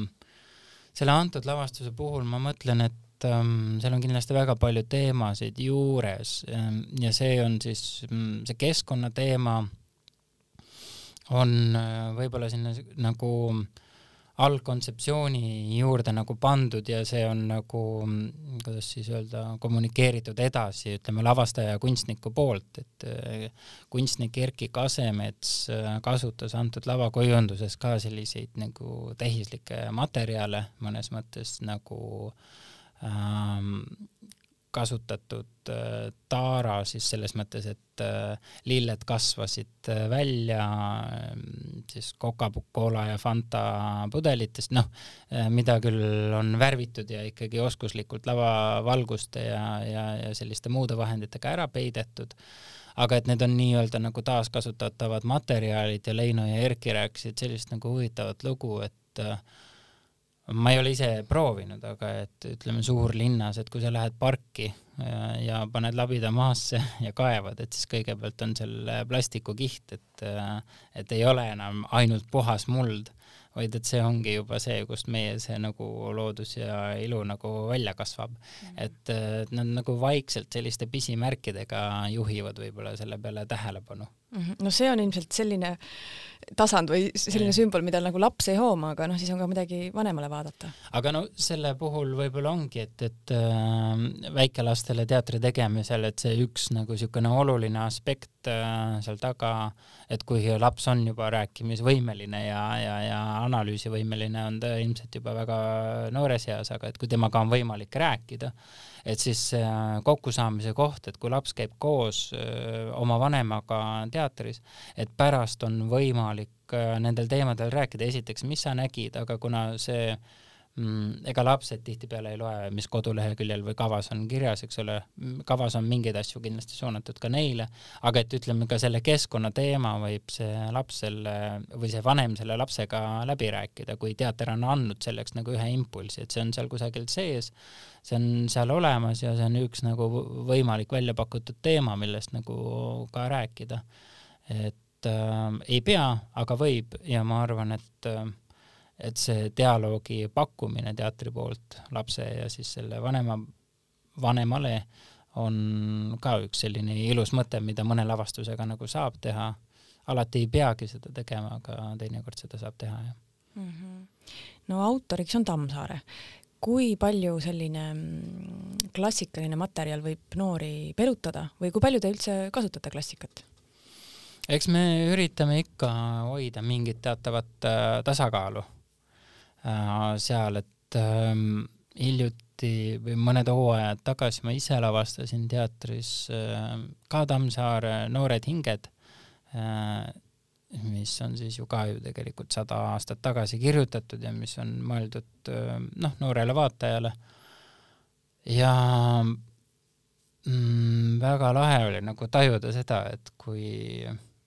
selle 0.97 1.13
antud 1.13 1.45
lavastuse 1.45 1.93
puhul 1.95 2.25
ma 2.25 2.41
mõtlen, 2.41 2.87
et 2.87 2.97
et 3.17 3.25
ähm, 3.31 3.79
seal 3.81 3.97
on 3.97 4.03
kindlasti 4.05 4.37
väga 4.37 4.59
palju 4.61 4.85
teemasid 4.93 5.57
juures 5.63 6.43
ähm, 6.53 6.83
ja 7.01 7.13
see 7.17 7.39
on 7.41 7.57
siis 7.63 8.05
mm, 8.11 8.45
see 8.49 8.59
keskkonnateema 8.61 9.57
on 11.37 11.53
äh, 11.81 12.13
võib-olla 12.19 12.51
sinna 12.53 12.75
nagu 13.01 13.31
algkontseptsiooni 14.45 15.79
juurde 15.79 16.13
nagu 16.13 16.37
pandud 16.37 16.85
ja 16.93 16.99
see 17.09 17.23
on 17.25 17.41
nagu, 17.49 17.81
mm, 18.05 18.59
kuidas 18.67 18.91
siis 18.93 19.09
öelda, 19.09 19.47
kommunikeeritud 19.61 20.37
edasi, 20.45 20.99
ütleme 20.99 21.25
lavastaja 21.25 21.73
ja 21.73 21.81
kunstniku 21.81 22.35
poolt, 22.37 22.83
et 22.85 23.09
äh, 23.09 23.49
kunstnik 23.89 24.37
Erki 24.45 24.69
Kasemets 24.69 25.71
äh, 25.73 25.89
kasutas 26.05 26.53
antud 26.55 26.85
lavakujunduses 26.85 27.81
ka 27.81 27.97
selliseid 28.03 28.61
nagu 28.61 29.17
tehislikke 29.17 29.87
materjale 29.97 30.67
mõnes 30.85 31.09
mõttes 31.17 31.57
nagu 31.65 32.05
äh, 32.29 32.63
kasutatud 34.77 35.71
äh, 35.73 36.13
taara 36.29 36.81
siis 36.89 37.07
selles 37.13 37.33
mõttes, 37.39 37.65
et 37.71 38.03
äh, 38.05 38.53
lilled 38.69 39.05
kasvasid 39.09 39.91
äh, 39.93 40.05
välja 40.13 40.67
äh, 41.17 41.31
siis 41.93 42.13
Coca-Cola 42.21 43.07
ja 43.13 43.19
Fanta 43.21 43.63
pudelitest, 44.13 44.75
noh 44.77 44.91
mida 45.53 45.79
küll 45.83 46.35
on 46.37 46.55
värvitud 46.61 47.11
ja 47.11 47.23
ikkagi 47.27 47.61
oskuslikult 47.63 48.29
lavavalguste 48.29 49.47
ja, 49.49 49.65
ja, 49.87 50.07
ja 50.21 50.35
selliste 50.37 50.73
muude 50.73 50.97
vahenditega 50.99 51.55
ära 51.57 51.69
peidetud, 51.73 52.37
aga 53.03 53.21
et 53.21 53.31
need 53.31 53.43
on 53.45 53.57
nii-öelda 53.57 54.01
nagu 54.09 54.23
taaskasutatavad 54.25 55.25
materjalid 55.29 56.07
ja 56.07 56.17
Leino 56.17 56.47
ja 56.49 56.61
Erki 56.69 56.95
rääkisid 56.97 57.41
sellist 57.41 57.73
nagu 57.73 57.97
huvitavat 57.97 58.45
lugu, 58.45 58.81
et 58.87 59.25
äh, 59.25 59.41
ma 60.55 60.73
ei 60.73 60.79
ole 60.79 60.93
ise 60.95 61.09
proovinud, 61.29 61.83
aga 61.85 62.13
et 62.23 62.47
ütleme 62.53 62.83
suurlinnas, 62.87 63.59
et 63.59 63.71
kui 63.71 63.83
sa 63.83 63.91
lähed 63.91 64.15
parki 64.19 64.69
ja, 64.69 65.21
ja 65.43 65.59
paned 65.73 65.97
labida 65.99 66.31
maasse 66.35 66.81
ja 67.07 67.13
kaevad, 67.17 67.61
et 67.63 67.75
siis 67.75 67.91
kõigepealt 67.91 68.47
on 68.47 68.55
seal 68.59 68.95
plastikukiht, 69.11 69.99
et, 69.99 70.27
et 70.95 71.13
ei 71.17 71.27
ole 71.27 71.49
enam 71.57 71.85
ainult 71.97 72.31
puhas 72.31 72.69
muld, 72.71 73.11
vaid 73.57 73.75
et 73.75 73.89
see 73.89 74.03
ongi 74.05 74.37
juba 74.37 74.61
see, 74.63 74.83
kust 74.89 75.09
meie 75.13 75.39
see 75.43 75.57
nagu 75.59 75.87
loodus 76.15 76.59
ja 76.59 76.93
ilu 77.01 77.23
nagu 77.25 77.53
välja 77.71 77.95
kasvab 77.97 78.35
mm. 78.35 78.45
-hmm. 78.77 78.85
et 78.85 79.51
nad 79.57 79.73
nagu 79.81 79.97
vaikselt 80.01 80.53
selliste 80.53 80.87
pisimärkidega 80.87 81.81
juhivad 82.13 82.61
võib-olla 82.61 82.97
selle 82.97 83.19
peale 83.19 83.47
tähelepanu. 83.47 84.07
No 84.35 84.73
see 84.75 84.89
on 84.91 85.01
ilmselt 85.01 85.33
selline 85.33 85.77
tasand 86.55 86.91
või 86.93 87.09
selline 87.19 87.51
ja. 87.51 87.57
sümbol, 87.57 87.83
mida 87.83 87.99
nagu 88.03 88.21
laps 88.21 88.51
ei 88.53 88.59
hooma, 88.59 88.93
aga 88.95 89.09
noh, 89.11 89.19
siis 89.19 89.31
on 89.35 89.41
ka 89.41 89.49
midagi 89.51 89.89
vanemale 89.95 90.29
vaadata. 90.31 90.71
aga 90.99 91.13
no 91.15 91.23
selle 91.33 91.73
puhul 91.79 92.13
võib-olla 92.19 92.53
ongi, 92.55 92.85
et, 92.85 93.07
et 93.09 93.35
äh, 93.35 94.05
väikelastele 94.37 95.07
teatri 95.09 95.41
tegemisel, 95.43 96.07
et 96.11 96.23
see 96.23 96.37
üks 96.45 96.69
nagu 96.77 96.95
niisugune 96.95 97.33
oluline 97.33 97.81
aspekt 97.83 98.51
äh, 98.53 98.99
seal 99.05 99.19
taga, 99.23 99.71
et 100.13 100.23
kui 100.29 100.45
laps 100.61 100.87
on 100.93 101.07
juba 101.09 101.31
rääkimisvõimeline 101.35 102.45
ja, 102.47 102.65
ja, 102.83 102.97
ja 103.09 103.23
analüüsivõimeline, 103.47 104.45
on 104.53 104.61
ta 104.63 104.77
ilmselt 104.83 105.19
juba 105.19 105.35
väga 105.41 105.57
noores 106.15 106.47
eas, 106.53 106.71
aga 106.77 106.93
et 106.93 107.01
kui 107.01 107.11
temaga 107.11 107.43
on 107.43 107.51
võimalik 107.51 108.03
rääkida, 108.03 108.53
et 109.07 109.23
siis 109.23 109.41
äh, 109.55 109.99
kokkusaamise 110.05 110.73
koht, 110.75 111.07
et 111.07 111.19
kui 111.23 111.31
laps 111.31 111.55
käib 111.57 111.77
koos 111.79 112.33
öö, 112.35 112.91
oma 112.99 113.21
vanemaga 113.23 113.79
teatris, 114.13 114.59
et 114.99 115.13
pärast 115.17 115.63
on 115.67 115.85
võimalik 115.91 116.75
öö, 116.75 116.99
nendel 117.03 117.31
teemadel 117.31 117.71
rääkida, 117.71 118.09
esiteks, 118.11 118.45
mis 118.51 118.67
sa 118.67 118.75
nägid, 118.75 119.17
aga 119.23 119.39
kuna 119.39 119.69
see 119.79 120.17
ega 120.77 121.41
lapsed 121.45 121.81
tihtipeale 121.85 122.35
ei 122.35 122.39
loe, 122.41 122.69
mis 122.77 122.85
koduleheküljel 122.93 123.63
või 123.65 123.75
kavas 123.79 124.11
on 124.13 124.27
kirjas, 124.29 124.61
eks 124.67 124.83
ole, 124.83 124.99
kavas 125.49 125.79
on 125.79 125.87
mingeid 125.89 126.19
asju 126.21 126.43
kindlasti 126.45 126.77
suunatud 126.77 127.17
ka 127.23 127.31
neile, 127.33 127.65
aga 128.05 128.21
et 128.21 128.37
ütleme 128.37 128.69
ka 128.69 128.77
selle 128.83 129.01
keskkonna 129.05 129.55
teema 129.57 129.95
võib 130.03 130.29
see 130.33 130.67
laps 130.77 131.01
selle 131.07 131.35
või 131.73 131.91
see 131.95 132.05
vanem 132.05 132.37
selle 132.37 132.59
lapsega 132.61 133.01
läbi 133.29 133.49
rääkida, 133.57 133.97
kui 133.97 134.13
teater 134.21 134.53
on 134.53 134.69
andnud 134.69 135.01
selleks 135.01 135.39
nagu 135.39 135.57
ühe 135.57 135.71
impulsi, 135.73 136.27
et 136.27 136.37
see 136.37 136.45
on 136.45 136.53
seal 136.53 136.69
kusagil 136.69 137.09
sees, 137.09 137.53
see 138.05 138.21
on 138.21 138.31
seal 138.53 138.77
olemas 138.77 139.25
ja 139.25 139.33
see 139.39 139.49
on 139.49 139.57
üks 139.65 139.81
nagu 139.87 140.11
võimalik 140.51 140.93
välja 140.93 141.17
pakutud 141.17 141.57
teema, 141.65 141.97
millest 141.97 142.37
nagu 142.37 143.09
ka 143.17 143.31
rääkida. 143.33 143.81
et 144.53 145.09
äh, 145.09 145.53
ei 145.69 145.81
pea, 145.81 146.11
aga 146.35 146.55
võib. 146.61 147.01
Ja 147.05 147.25
ma 147.25 147.41
arvan, 147.43 147.73
et 147.73 148.07
äh, 148.07 148.27
et 148.99 149.17
see 149.21 149.51
dialoogi 149.57 150.25
pakkumine 150.33 150.95
teatri 150.97 151.31
poolt 151.33 151.81
lapse 151.93 152.25
ja 152.25 152.49
siis 152.51 152.73
selle 152.79 153.01
vanema, 153.03 153.37
vanemale 154.23 154.77
on 155.37 156.17
ka 156.21 156.39
üks 156.47 156.65
selline 156.65 156.97
ilus 157.11 157.35
mõte, 157.37 157.61
mida 157.61 157.85
mõne 157.85 158.07
lavastusega 158.09 158.67
nagu 158.67 158.89
saab 158.89 159.21
teha. 159.21 159.55
alati 160.07 160.39
ei 160.39 160.47
peagi 160.47 160.87
seda 160.87 161.11
tegema, 161.13 161.59
aga 161.59 161.97
teinekord 161.99 162.39
seda 162.39 162.59
saab 162.59 162.75
teha, 162.79 162.97
jah 162.97 163.15
mm. 163.57 163.73
-hmm. 163.73 164.07
no 164.69 164.83
autoriks 164.83 165.35
on 165.35 165.45
Tammsaare. 165.45 166.01
kui 166.61 166.97
palju 166.97 167.41
selline 167.41 167.95
mm, 167.95 168.77
klassikaline 168.95 169.57
materjal 169.57 170.01
võib 170.01 170.37
noori 170.37 170.95
pelutada 170.97 171.49
või 171.61 171.71
kui 171.71 171.81
palju 171.81 172.01
te 172.01 172.09
üldse 172.09 172.49
kasutate 172.53 172.91
klassikat? 172.91 173.45
eks 174.49 174.69
me 174.69 175.13
üritame 175.13 175.59
ikka 175.59 175.91
hoida 176.31 176.63
mingit 176.63 177.03
teatavat 177.03 177.65
äh, 177.65 178.03
tasakaalu 178.05 178.65
seal, 180.23 180.61
et 180.61 180.99
ähm, 181.01 181.65
hiljuti 181.99 182.99
või 183.05 183.17
mõned 183.21 183.49
hooajad 183.53 184.03
tagasi 184.05 184.45
ma 184.47 184.53
ise 184.57 184.79
lavastasin 184.81 185.47
teatris 185.49 186.29
äh, 186.33 186.77
ka 187.09 187.25
Tammsaare 187.29 188.09
Noored 188.13 188.47
hinged 188.49 188.89
äh,, 189.57 190.07
mis 190.83 191.15
on 191.25 191.37
siis 191.39 191.59
ju 191.59 191.67
ka 191.71 191.87
ju 191.91 192.01
tegelikult 192.05 192.53
sada 192.53 192.75
aastat 192.93 193.23
tagasi 193.23 193.59
kirjutatud 193.63 194.23
ja 194.23 194.33
mis 194.35 194.57
on 194.63 194.77
mõeldud 194.89 195.53
äh, 195.53 195.77
noh, 196.03 196.17
noorele 196.21 196.55
vaatajale. 196.57 197.13
ja 198.57 198.75
mm, 200.47 201.19
väga 201.21 201.53
lahe 201.55 201.85
oli 201.91 202.01
nagu 202.05 202.29
tajuda 202.29 202.73
seda, 202.73 203.05
et 203.13 203.33
kui 203.39 204.05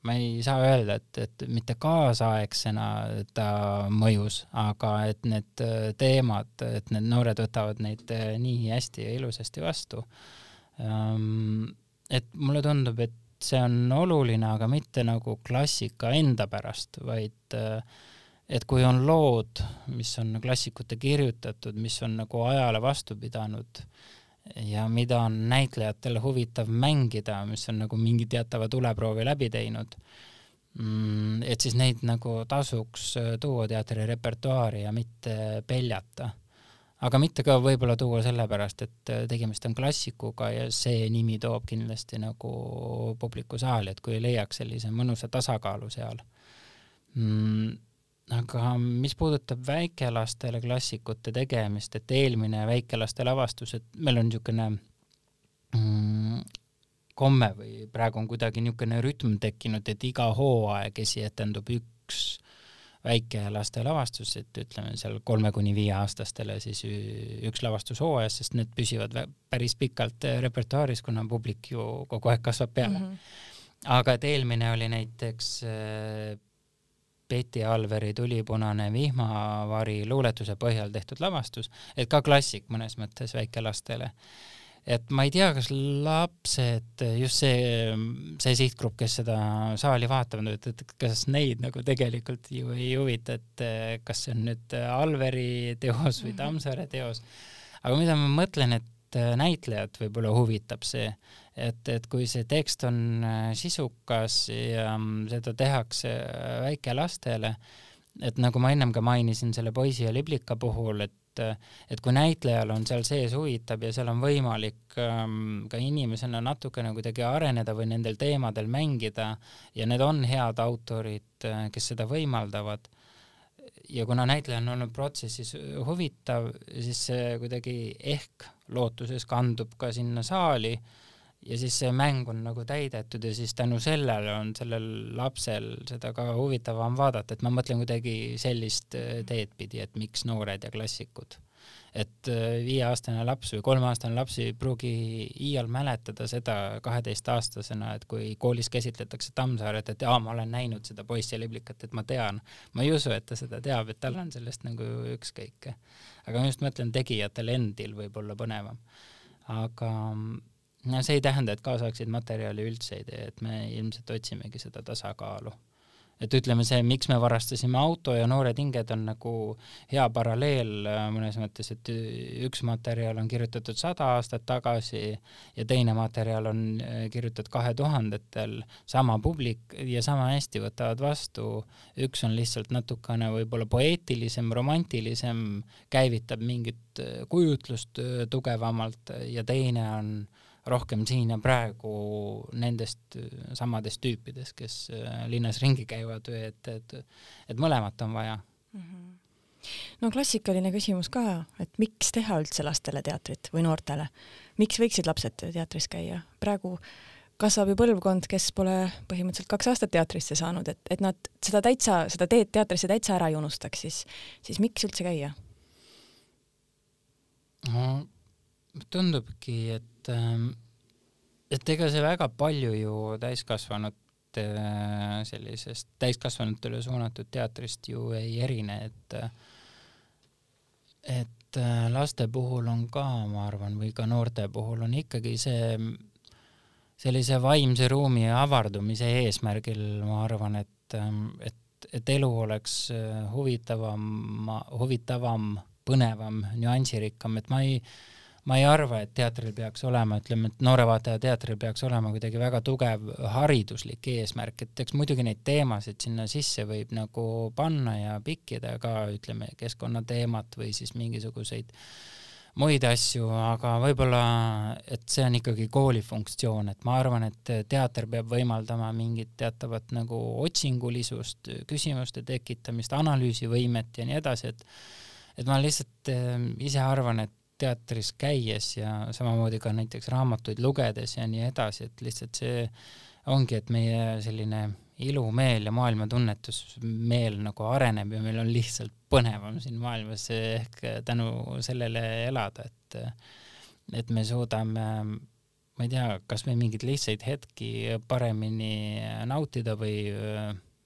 ma 0.08 0.16
ei 0.16 0.44
saa 0.44 0.62
öelda, 0.64 0.96
et, 1.00 1.18
et 1.26 1.46
mitte 1.52 1.76
kaasaegsena 1.80 2.90
ta 3.36 3.50
mõjus, 3.92 4.44
aga 4.56 4.94
et 5.12 5.26
need 5.28 5.64
äh, 5.66 5.90
teemad, 6.00 6.52
et 6.64 6.92
need 6.96 7.10
noored 7.12 7.42
võtavad 7.44 7.82
neid 7.84 8.12
äh, 8.16 8.36
nii 8.40 8.70
hästi 8.72 9.04
ja 9.04 9.16
ilusasti 9.18 9.64
vastu. 9.64 10.06
Ähm, 10.80 11.66
et 12.10 12.30
mulle 12.34 12.64
tundub, 12.64 13.02
et 13.04 13.18
see 13.44 13.60
on 13.64 13.92
oluline, 13.96 14.48
aga 14.48 14.68
mitte 14.72 15.04
nagu 15.08 15.38
klassika 15.46 16.14
enda 16.16 16.48
pärast, 16.52 17.02
vaid 17.08 17.58
äh, 17.60 17.84
et 18.50 18.66
kui 18.66 18.84
on 18.88 19.04
lood, 19.06 19.62
mis 19.94 20.12
on 20.22 20.40
klassikute 20.42 20.98
kirjutatud, 21.00 21.78
mis 21.78 22.00
on 22.06 22.18
nagu 22.24 22.44
ajale 22.50 22.82
vastu 22.82 23.20
pidanud, 23.20 23.84
ja 24.56 24.88
mida 24.90 25.22
on 25.22 25.50
näitlejatel 25.50 26.20
huvitav 26.22 26.68
mängida, 26.68 27.46
mis 27.46 27.70
on 27.70 27.80
nagu 27.84 27.98
mingi 27.98 28.26
teatava 28.26 28.70
tuleproovi 28.70 29.26
läbi 29.26 29.50
teinud 29.50 29.96
mm,. 30.80 31.44
et 31.44 31.62
siis 31.62 31.76
neid 31.76 32.04
nagu 32.08 32.44
tasuks 32.48 33.16
äh, 33.18 33.32
tuua 33.40 33.68
teatri 33.68 34.06
repertuaari 34.06 34.84
ja 34.84 34.92
mitte 34.92 35.64
peljata. 35.68 36.30
aga 37.02 37.20
mitte 37.20 37.44
ka 37.48 37.56
võib-olla 37.64 37.96
tuua 37.98 38.22
sellepärast, 38.24 38.82
et 38.82 39.14
äh, 39.14 39.28
tegemist 39.28 39.66
on 39.66 39.76
klassikuga 39.76 40.52
ja 40.52 40.72
see 40.72 41.10
nimi 41.10 41.40
toob 41.40 41.68
kindlasti 41.68 42.20
nagu 42.20 43.16
publiku 43.20 43.58
saali, 43.58 43.92
et 43.92 44.02
kui 44.02 44.22
leiaks 44.22 44.64
sellise 44.64 44.92
mõnusa 44.92 45.30
tasakaalu 45.32 45.90
seal 45.90 46.20
mm, 47.16 47.78
aga 48.36 48.78
mis 48.78 49.16
puudutab 49.16 49.62
väikelastele 49.68 50.62
klassikute 50.62 51.32
tegemist, 51.32 51.96
et 51.96 52.12
eelmine 52.12 52.66
väikelaste 52.68 53.26
lavastus, 53.26 53.74
et 53.74 53.86
meil 53.98 54.22
on 54.22 54.30
niisugune 54.30 54.68
mm, 55.76 56.42
komme 57.20 57.52
või 57.58 57.88
praegu 57.92 58.22
on 58.22 58.28
kuidagi 58.30 58.62
niisugune 58.64 59.02
rütm 59.06 59.40
tekkinud, 59.42 59.88
et 59.90 60.06
iga 60.08 60.30
hooaeg 60.38 61.02
esietendub 61.06 61.70
üks 61.74 62.38
väikelaste 63.04 63.84
lavastus, 63.84 64.34
et 64.42 64.58
ütleme 64.60 64.98
seal 65.00 65.22
kolme 65.24 65.54
kuni 65.56 65.72
viieaastastele 65.76 66.58
siis 66.60 66.84
üks 67.48 67.64
lavastus 67.64 68.02
hooajas, 68.04 68.42
sest 68.42 68.58
need 68.60 68.74
püsivad 68.76 69.16
päris 69.50 69.78
pikalt 69.80 70.28
repertuaaris, 70.44 71.02
kuna 71.06 71.24
publik 71.30 71.72
ju 71.72 71.86
kogu 72.12 72.34
aeg 72.34 72.44
kasvab 72.44 72.74
peale 72.76 73.00
mm. 73.00 73.06
-hmm. 73.06 73.96
aga 74.00 74.14
et 74.14 74.24
eelmine 74.24 74.72
oli 74.72 74.90
näiteks 74.92 75.52
Betty 77.30 77.64
Alveri 77.66 78.14
Tulipunane 78.18 78.90
vihmavari 78.94 80.04
luuletuse 80.10 80.56
põhjal 80.60 80.94
tehtud 80.94 81.22
lavastus, 81.24 81.70
et 81.98 82.10
ka 82.10 82.24
klassik 82.26 82.66
mõnes 82.74 82.98
mõttes 83.02 83.36
väikelastele. 83.38 84.12
et 84.90 85.12
ma 85.14 85.26
ei 85.28 85.30
tea, 85.30 85.52
kas 85.54 85.68
lapsed, 85.70 87.04
just 87.20 87.44
see, 87.44 87.96
see 88.42 88.56
sihtgrupp, 88.58 88.96
kes 88.98 89.20
seda 89.20 89.36
saali 89.78 90.08
vaatavad, 90.10 90.48
et, 90.56 90.68
et 90.72 90.94
kas 90.98 91.28
neid 91.28 91.62
nagu 91.62 91.84
tegelikult 91.86 92.50
ju 92.50 92.72
ei 92.74 92.96
huvita, 92.96 93.36
et 93.38 94.02
kas 94.08 94.24
see 94.26 94.34
on 94.34 94.48
nüüd 94.48 94.78
Alveri 94.80 95.76
teos 95.80 96.24
või 96.24 96.32
mhm. 96.32 96.40
Tammsaare 96.40 96.88
teos. 96.90 97.22
aga 97.84 98.00
mida 98.00 98.16
ma 98.18 98.32
mõtlen, 98.42 98.80
et 98.80 98.96
näitlejat 99.16 100.00
võib-olla 100.02 100.34
huvitab 100.36 100.84
see, 100.88 101.08
et, 101.56 101.82
et 101.90 102.08
kui 102.12 102.28
see 102.30 102.46
tekst 102.50 102.86
on 102.88 103.24
äh, 103.26 103.38
sisukas 103.58 104.42
ja 104.54 104.92
mm, 104.98 105.30
seda 105.34 105.54
tehakse 105.58 106.12
äh, 106.12 106.60
väikelastele, 106.68 107.56
et 108.26 108.42
nagu 108.42 108.62
ma 108.62 108.74
ennem 108.76 108.94
ka 108.96 109.04
mainisin 109.06 109.54
selle 109.56 109.74
poisi 109.76 110.06
ja 110.06 110.14
liblika 110.16 110.60
puhul, 110.60 111.08
et 111.08 111.16
et 111.40 112.02
kui 112.04 112.12
näitlejal 112.12 112.74
on 112.74 112.84
seal 112.90 113.06
sees 113.08 113.32
huvitav 113.38 113.80
ja 113.86 113.94
seal 113.96 114.10
on 114.12 114.20
võimalik 114.20 114.98
ähm, 115.00 115.70
ka 115.72 115.80
inimesena 115.80 116.42
natukene 116.44 116.90
kuidagi 116.92 117.24
areneda 117.24 117.72
või 117.78 117.86
nendel 117.94 118.18
teemadel 118.20 118.68
mängida 118.68 119.30
ja 119.78 119.88
need 119.88 120.04
on 120.04 120.26
head 120.28 120.60
autorid, 120.60 121.30
äh, 121.48 121.70
kes 121.72 121.94
seda 121.94 122.10
võimaldavad, 122.10 122.90
ja 123.90 124.06
kuna 124.06 124.26
näitleja 124.26 124.60
on 124.60 124.74
olnud 124.76 124.92
protsessis 124.94 125.56
huvitav, 125.86 126.52
siis 126.68 127.06
see 127.10 127.38
kuidagi 127.40 127.76
ehk 128.00 128.50
lootuses 128.74 129.26
kandub 129.26 129.76
ka 129.78 129.92
sinna 129.96 130.24
saali 130.24 130.76
ja 131.46 131.58
siis 131.58 131.80
see 131.82 131.92
mäng 131.96 132.28
on 132.30 132.44
nagu 132.44 132.66
täidetud 132.68 133.24
ja 133.24 133.34
siis 133.36 133.54
tänu 133.56 133.80
sellele 133.80 134.34
on 134.36 134.54
sellel 134.56 134.88
lapsel 135.18 135.72
seda 135.88 136.14
ka 136.14 136.32
huvitavam 136.36 136.98
vaadata, 136.98 137.34
et 137.34 137.46
ma 137.46 137.52
mõtlen 137.54 137.84
kuidagi 137.84 138.16
sellist 138.42 138.98
äh, 139.00 139.22
teed 139.28 139.56
pidi, 139.58 139.84
et 139.84 139.96
miks 140.00 140.26
noored 140.28 140.64
ja 140.64 140.72
klassikud. 140.72 141.40
et 141.96 142.28
äh, 142.30 142.60
viieaastane 142.66 143.24
laps 143.26 143.54
või 143.54 143.62
kolmeaastane 143.66 144.16
laps 144.16 144.38
ei 144.40 144.54
pruugi 144.54 144.92
iial 145.48 145.68
mäletada 145.68 146.28
seda 146.28 146.56
kaheteistaastasena, 146.86 147.96
et 147.96 148.06
kui 148.06 148.36
koolis 148.36 148.70
käsitletakse 148.70 149.32
Tammsaaret, 149.36 149.90
et 149.90 150.04
aa, 150.04 150.20
ma 150.20 150.32
olen 150.36 150.52
näinud 150.52 150.86
seda 150.86 151.04
poissi 151.04 151.40
liblikat, 151.40 151.84
et 151.84 151.94
ma 151.94 152.04
tean. 152.04 152.42
ma 152.74 152.84
ei 152.84 152.92
usu, 152.94 153.12
et 153.12 153.26
ta 153.26 153.36
seda 153.36 153.62
teab, 153.62 153.90
et 153.90 154.00
tal 154.00 154.20
on 154.22 154.32
sellest 154.32 154.64
nagu 154.68 154.92
ükskõik. 155.16 155.72
Aga 156.30 156.42
ma 156.42 156.52
just 156.52 156.64
mõtlen, 156.66 156.94
tegijatel 156.96 157.54
endil 157.56 157.96
võib 157.98 158.18
olla 158.22 158.38
põnevam. 158.40 158.78
aga 159.50 159.92
no 160.14 161.02
see 161.04 161.18
ei 161.18 161.26
tähenda, 161.26 161.56
et 161.56 161.66
kaasaegseid 161.66 162.12
materjali 162.14 162.68
üldse 162.70 163.00
ei 163.00 163.08
tee, 163.08 163.26
et 163.32 163.42
me 163.42 163.66
ilmselt 163.74 164.14
otsimegi 164.16 164.62
seda 164.62 164.86
tasakaalu 164.86 165.54
et 166.20 166.34
ütleme, 166.36 166.66
see, 166.68 166.82
miks 166.84 167.08
me 167.08 167.16
varastasime 167.22 167.78
auto 167.80 168.14
ja 168.16 168.26
Noored 168.28 168.58
hinged 168.60 168.92
on 168.92 169.06
nagu 169.08 169.34
hea 169.92 170.04
paralleel 170.12 170.88
äh, 170.92 171.06
mõnes 171.16 171.38
mõttes, 171.40 171.72
et 171.72 171.92
üks 172.46 172.64
materjal 172.68 173.22
on 173.22 173.30
kirjutatud 173.32 173.80
sada 173.80 174.12
aastat 174.18 174.44
tagasi 174.50 175.04
ja 175.14 175.66
teine 175.70 175.96
materjal 175.96 176.50
on 176.52 176.62
äh, 176.84 177.06
kirjutatud 177.14 177.52
kahe 177.54 177.72
tuhandetel, 177.78 178.60
sama 178.90 179.16
publik 179.24 179.78
ja 179.80 180.04
sama 180.04 180.34
hästi 180.34 180.64
võtavad 180.66 181.06
vastu, 181.08 181.48
üks 182.04 182.26
on 182.28 182.36
lihtsalt 182.36 182.74
natukene 182.76 183.32
võib-olla 183.38 183.70
poeetilisem, 183.72 184.52
romantilisem, 184.56 185.64
käivitab 185.94 186.44
mingit 186.44 187.00
äh, 187.00 187.24
kujutlust 187.32 188.04
tugevamalt 188.30 189.16
ja 189.32 189.48
teine 189.48 189.88
on 189.96 190.14
rohkem 190.72 191.06
siin 191.10 191.34
ja 191.34 191.40
praegu 191.42 191.94
nendest 192.60 193.18
äh, 193.20 193.30
samadest 193.58 194.02
tüüpidest, 194.04 194.56
kes 194.58 194.82
äh, 194.96 195.24
linnas 195.32 195.62
ringi 195.64 195.88
käivad 195.90 196.30
või 196.30 196.44
et, 196.52 196.72
et, 196.72 197.00
et 197.50 197.60
mõlemat 197.62 198.06
on 198.06 198.14
vaja 198.18 198.38
mm. 198.38 198.84
-hmm 198.84 199.08
no 200.02 200.10
klassikaline 200.14 200.72
küsimus 200.72 201.10
ka, 201.12 201.44
et 201.60 201.72
miks 201.82 202.14
teha 202.16 202.40
üldse 202.40 202.64
lastele 202.64 203.02
teatrit 203.06 203.50
või 203.54 203.66
noortele, 203.66 204.08
miks 204.58 204.80
võiksid 204.80 205.10
lapsed 205.10 205.36
teatris 205.52 205.90
käia? 205.92 206.22
praegu 206.40 206.78
kasvab 207.40 207.72
ju 207.72 207.76
põlvkond, 207.80 208.28
kes 208.32 208.50
pole 208.56 208.76
põhimõtteliselt 209.12 209.50
kaks 209.52 209.72
aastat 209.72 209.92
teatrisse 209.96 210.36
saanud, 210.36 210.68
et, 210.68 210.80
et 210.92 211.04
nad 211.04 211.30
seda 211.44 211.62
täitsa, 211.64 212.02
seda 212.12 212.28
teed 212.32 212.52
teatrisse 212.56 212.88
täitsa 212.92 213.16
ära 213.16 213.30
ei 213.32 213.38
unustaks, 213.40 213.86
siis, 213.86 214.00
siis 214.46 214.60
miks 214.64 214.88
üldse 214.88 215.08
käia? 215.08 215.34
no 217.70 217.86
tundubki, 218.90 219.62
et 219.78 219.84
Ähm, 220.10 220.52
et 221.50 221.70
ega 221.74 221.90
see 221.90 222.02
väga 222.06 222.30
palju 222.38 222.74
ju 222.78 222.96
täiskasvanute 223.22 224.46
sellisest 225.26 225.88
täiskasvanutele 226.00 226.82
suunatud 226.86 227.30
teatrist 227.34 227.90
ju 227.90 228.12
ei 228.18 228.38
erine, 228.46 228.78
et 228.86 229.16
et 231.10 231.58
äh, 231.58 231.88
laste 231.90 232.28
puhul 232.30 232.68
on 232.70 232.86
ka, 232.94 233.06
ma 233.32 233.48
arvan, 233.48 233.80
või 233.82 233.90
ka 233.96 234.06
noorte 234.06 234.46
puhul 234.54 234.84
on 234.86 234.94
ikkagi 234.94 235.34
see 235.42 235.80
sellise 237.00 237.40
vaimse 237.42 237.88
ruumi 237.90 238.28
avardumise 238.30 239.08
eesmärgil, 239.24 239.82
ma 240.06 240.22
arvan, 240.26 240.60
et, 240.60 240.94
ähm, 241.00 241.32
et, 241.42 241.90
et 241.94 242.14
elu 242.14 242.30
oleks 242.44 242.76
äh, 242.94 243.26
huvitavam, 243.34 244.52
huvitavam, 244.76 245.56
põnevam, 245.88 246.44
nüansirikkam, 246.60 247.40
et 247.40 247.50
ma 247.50 247.64
ei 247.66 247.80
ma 248.50 248.58
ei 248.58 248.66
arva, 248.66 249.04
et 249.06 249.12
teatril 249.14 249.54
peaks 249.54 249.84
olema, 249.86 250.18
ütleme, 250.22 250.50
et 250.50 250.64
noore 250.66 250.86
vaataja 250.90 251.22
teatril 251.22 251.58
peaks 251.62 251.84
olema 251.86 252.10
kuidagi 252.14 252.40
väga 252.42 252.62
tugev 252.66 253.10
hariduslik 253.36 254.10
eesmärk, 254.16 254.66
et 254.66 254.86
eks 254.86 254.96
muidugi 254.98 255.26
neid 255.26 255.44
teemasid 255.46 256.00
sinna 256.02 256.26
sisse 256.30 256.66
võib 256.70 256.96
nagu 256.98 257.26
panna 257.56 257.98
ja 258.00 258.16
pikkida 258.26 258.78
ka, 258.82 259.04
ütleme, 259.14 259.52
keskkonnateemat 259.60 260.58
või 260.58 260.74
siis 260.74 260.96
mingisuguseid 260.98 261.76
muid 262.60 262.84
asju, 262.90 263.28
aga 263.30 263.76
võib-olla, 263.84 264.22
et 264.90 265.06
see 265.08 265.24
on 265.24 265.38
ikkagi 265.38 265.70
kooli 265.72 266.02
funktsioon, 266.04 266.72
et 266.74 266.88
ma 266.88 266.98
arvan, 267.00 267.28
et 267.30 267.54
teater 267.70 268.08
peab 268.10 268.32
võimaldama 268.34 268.90
mingit 268.98 269.36
teatavat 269.40 269.94
nagu 269.96 270.18
otsingulisust, 270.44 271.54
küsimuste 271.70 272.26
tekitamist, 272.26 272.98
analüüsivõimet 272.98 274.02
ja 274.02 274.10
nii 274.10 274.20
edasi, 274.24 274.56
et 274.56 274.66
et 275.40 275.48
ma 275.48 275.56
lihtsalt 275.62 276.10
äh, 276.12 276.34
ise 276.68 276.82
arvan, 276.84 277.22
et 277.24 277.39
teatris 277.60 278.14
käies 278.18 278.72
ja 278.78 278.92
samamoodi 279.16 279.60
ka 279.60 279.74
näiteks 279.76 280.08
raamatuid 280.14 280.62
lugedes 280.64 281.18
ja 281.18 281.28
nii 281.28 281.48
edasi, 281.50 281.90
et 281.90 282.04
lihtsalt 282.06 282.40
see 282.42 282.68
ongi, 283.30 283.60
et 283.60 283.70
meie 283.74 284.20
selline 284.24 284.62
ilumeel 285.06 285.70
ja 285.70 285.74
maailmatunnetusmeel 285.76 287.40
nagu 287.44 287.68
areneb 287.70 288.16
ja 288.18 288.22
meil 288.24 288.40
on 288.42 288.52
lihtsalt 288.52 288.96
põnevam 289.10 289.60
siin 289.64 289.80
maailmas 289.80 290.28
ehk 290.36 290.82
tänu 291.08 291.60
sellele 291.66 292.04
elada, 292.28 292.68
et 292.68 293.00
et 293.94 294.10
me 294.14 294.22
suudame, 294.26 294.86
ma 295.04 295.86
ei 295.86 295.90
tea, 295.90 296.20
kas 296.30 296.44
või 296.46 296.58
mingeid 296.60 296.84
lihtsaid 296.86 297.24
hetki 297.26 297.70
paremini 298.08 299.02
nautida 299.30 299.74
või 299.80 300.04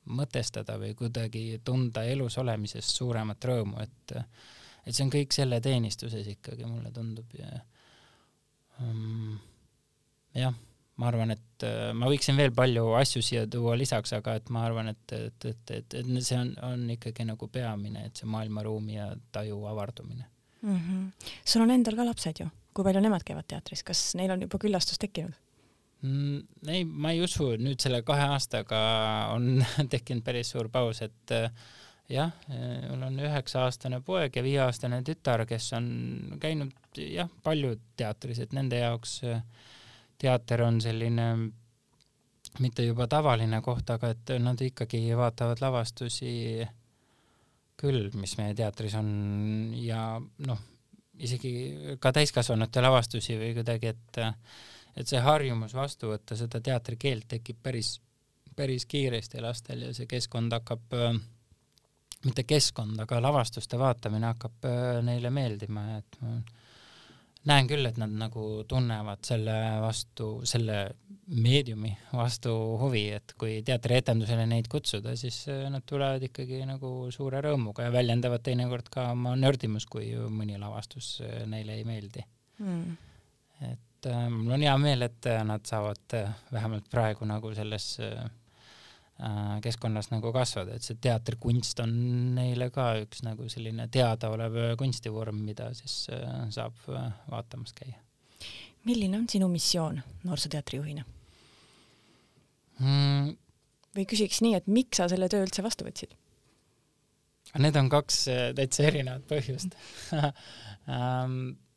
mõtestada 0.03 0.77
või 0.79 0.93
kuidagi 0.99 1.59
tunda 1.65 2.03
elus 2.07 2.37
olemisest 2.39 2.95
suuremat 2.95 3.45
rõõmu, 3.49 3.83
et 3.83 4.15
et 4.83 4.95
see 4.95 5.05
on 5.05 5.11
kõik 5.13 5.35
selle 5.35 5.59
teenistuses 5.63 6.27
ikkagi, 6.35 6.67
mulle 6.67 6.91
tundub 6.95 7.33
ja 7.37 7.49
um, 8.83 9.37
jah, 10.35 10.55
ma 10.99 11.09
arvan, 11.09 11.33
et 11.35 11.65
uh, 11.67 11.91
ma 11.97 12.09
võiksin 12.11 12.37
veel 12.39 12.53
palju 12.55 12.85
asju 12.99 13.23
siia 13.25 13.45
tuua 13.49 13.77
lisaks, 13.79 14.13
aga 14.17 14.37
et 14.39 14.51
ma 14.53 14.65
arvan, 14.67 14.91
et, 14.93 15.15
et, 15.15 15.47
et, 15.49 15.77
et, 15.77 15.97
et 16.01 16.11
see 16.19 16.39
on, 16.39 16.51
on 16.67 16.83
ikkagi 16.95 17.27
nagu 17.29 17.49
peamine, 17.51 18.07
et 18.09 18.19
see 18.19 18.29
maailmaruumi 18.29 18.99
ja 18.99 19.11
taju 19.35 19.63
avardumine 19.71 20.27
mm. 20.61 20.75
-hmm. 20.77 21.31
sul 21.45 21.65
on 21.65 21.71
endal 21.71 21.95
ka 21.95 22.05
lapsed 22.09 22.43
ju, 22.43 22.49
kui 22.73 22.85
palju 22.85 23.01
nemad 23.01 23.25
käivad 23.25 23.47
teatris, 23.47 23.83
kas 23.83 24.13
neil 24.19 24.35
on 24.35 24.45
juba 24.45 24.59
küllastus 24.59 25.01
tekkinud? 25.01 25.33
mm,? 26.01 26.41
ei, 26.67 26.83
ma 26.85 27.11
ei 27.11 27.23
usu, 27.23 27.53
nüüd 27.57 27.81
selle 27.81 28.03
kahe 28.05 28.27
aastaga 28.35 28.83
on 29.33 29.65
tekkinud 29.93 30.23
päris 30.23 30.53
suur 30.53 30.69
paus, 30.69 31.01
et 31.01 31.37
uh, 31.37 31.49
jah, 32.11 32.31
mul 32.89 33.05
on 33.07 33.19
üheksa-aastane 33.23 34.01
poeg 34.05 34.35
ja 34.35 34.43
viieaastane 34.43 35.01
tütar, 35.07 35.45
kes 35.49 35.71
on 35.77 35.87
käinud 36.41 36.99
jah, 36.99 37.29
palju 37.43 37.75
teatris, 37.97 38.43
et 38.43 38.53
nende 38.53 38.81
jaoks 38.81 39.21
äh, 39.29 39.43
teater 40.19 40.65
on 40.65 40.81
selline 40.83 41.27
mitte 42.61 42.85
juba 42.85 43.07
tavaline 43.09 43.61
koht, 43.65 43.89
aga 43.89 44.11
et 44.13 44.33
nad 44.41 44.59
ikkagi 44.61 45.01
vaatavad 45.17 45.61
lavastusi 45.63 46.33
küll, 47.79 48.11
mis 48.19 48.35
meie 48.37 48.53
teatris 48.57 48.93
on 48.99 49.09
ja 49.79 50.19
noh, 50.47 50.61
isegi 51.23 51.53
ka 52.01 52.13
täiskasvanute 52.13 52.83
lavastusi 52.83 53.37
või 53.39 53.53
kuidagi, 53.57 53.93
et 53.95 54.23
et 54.93 55.09
see 55.09 55.17
harjumus 55.25 55.73
vastu 55.73 56.11
võtta 56.11 56.35
seda 56.37 56.59
teatrikeelt 56.61 57.25
tekib 57.31 57.57
päris, 57.65 57.95
päris 58.55 58.85
kiiresti 58.85 59.41
lastel 59.41 59.87
ja 59.87 59.93
see 59.97 60.05
keskkond 60.09 60.53
hakkab 60.53 60.93
äh, 60.93 61.17
mitte 62.27 62.45
keskkond, 62.47 62.99
aga 63.03 63.19
lavastuste 63.23 63.79
vaatamine 63.79 64.29
hakkab 64.31 64.67
äh, 64.67 64.99
neile 65.05 65.31
meeldima, 65.33 65.85
et 65.99 66.19
ma 66.21 66.35
näen 67.49 67.67
küll, 67.67 67.85
et 67.89 67.97
nad 67.99 68.11
nagu 68.15 68.63
tunnevad 68.69 69.23
selle 69.27 69.55
vastu, 69.83 70.27
selle 70.47 70.77
meediumi 71.33 71.91
vastu 72.13 72.53
huvi, 72.79 73.05
et 73.17 73.33
kui 73.39 73.57
teatrietendusele 73.67 74.45
neid 74.49 74.69
kutsuda, 74.71 75.15
siis 75.19 75.41
äh, 75.51 75.65
nad 75.73 75.85
tulevad 75.89 76.23
ikkagi 76.29 76.63
nagu 76.69 76.93
suure 77.15 77.41
rõõmuga 77.43 77.87
ja 77.87 77.95
väljendavad 77.95 78.45
teinekord 78.45 78.91
ka 78.93 79.09
oma 79.15 79.35
nördimust, 79.39 79.91
kui 79.91 80.13
mõni 80.31 80.59
lavastus 80.61 81.17
äh, 81.25 81.43
neile 81.49 81.79
ei 81.79 81.87
meeldi. 81.87 82.23
Mm.. 82.63 82.95
et 83.65 84.07
mul 84.29 84.51
on 84.53 84.61
hea 84.61 84.73
meel, 84.77 85.01
et 85.07 85.27
nad 85.47 85.63
saavad 85.65 86.13
vähemalt 86.53 86.85
praegu 86.91 87.25
nagu 87.25 87.49
selles 87.57 87.87
äh, 88.03 88.19
Äh, 88.21 88.42
keskkonnas 89.63 90.09
nagu 90.11 90.31
kasvada, 90.35 90.75
et 90.75 90.85
see 90.85 90.97
teatrikunst 91.01 91.79
on 91.83 91.93
neile 92.35 92.69
ka 92.73 92.89
üks 93.03 93.23
nagu 93.25 93.47
selline 93.51 93.87
teadaolev 93.93 94.57
kunstivorm, 94.79 95.43
mida 95.47 95.69
siis 95.77 96.07
äh, 96.13 96.43
saab 96.53 96.75
äh, 96.91 97.11
vaatamas 97.31 97.75
käia. 97.77 97.99
milline 98.83 99.17
on 99.17 99.29
sinu 99.29 99.47
missioon 99.47 100.01
noorsooteatri 100.27 100.81
juhina 100.81 101.05
mm.? 102.79 103.31
või 103.95 104.07
küsiks 104.09 104.41
nii, 104.43 104.57
et 104.59 104.67
miks 104.67 104.99
sa 104.99 105.07
selle 105.11 105.29
töö 105.31 105.45
üldse 105.45 105.63
vastu 105.63 105.87
võtsid? 105.87 106.17
Need 107.61 107.75
on 107.77 107.89
kaks 107.91 108.23
täitsa 108.57 108.87
erinevat 108.89 109.27
põhjust 109.29 109.75
um, 110.17 111.53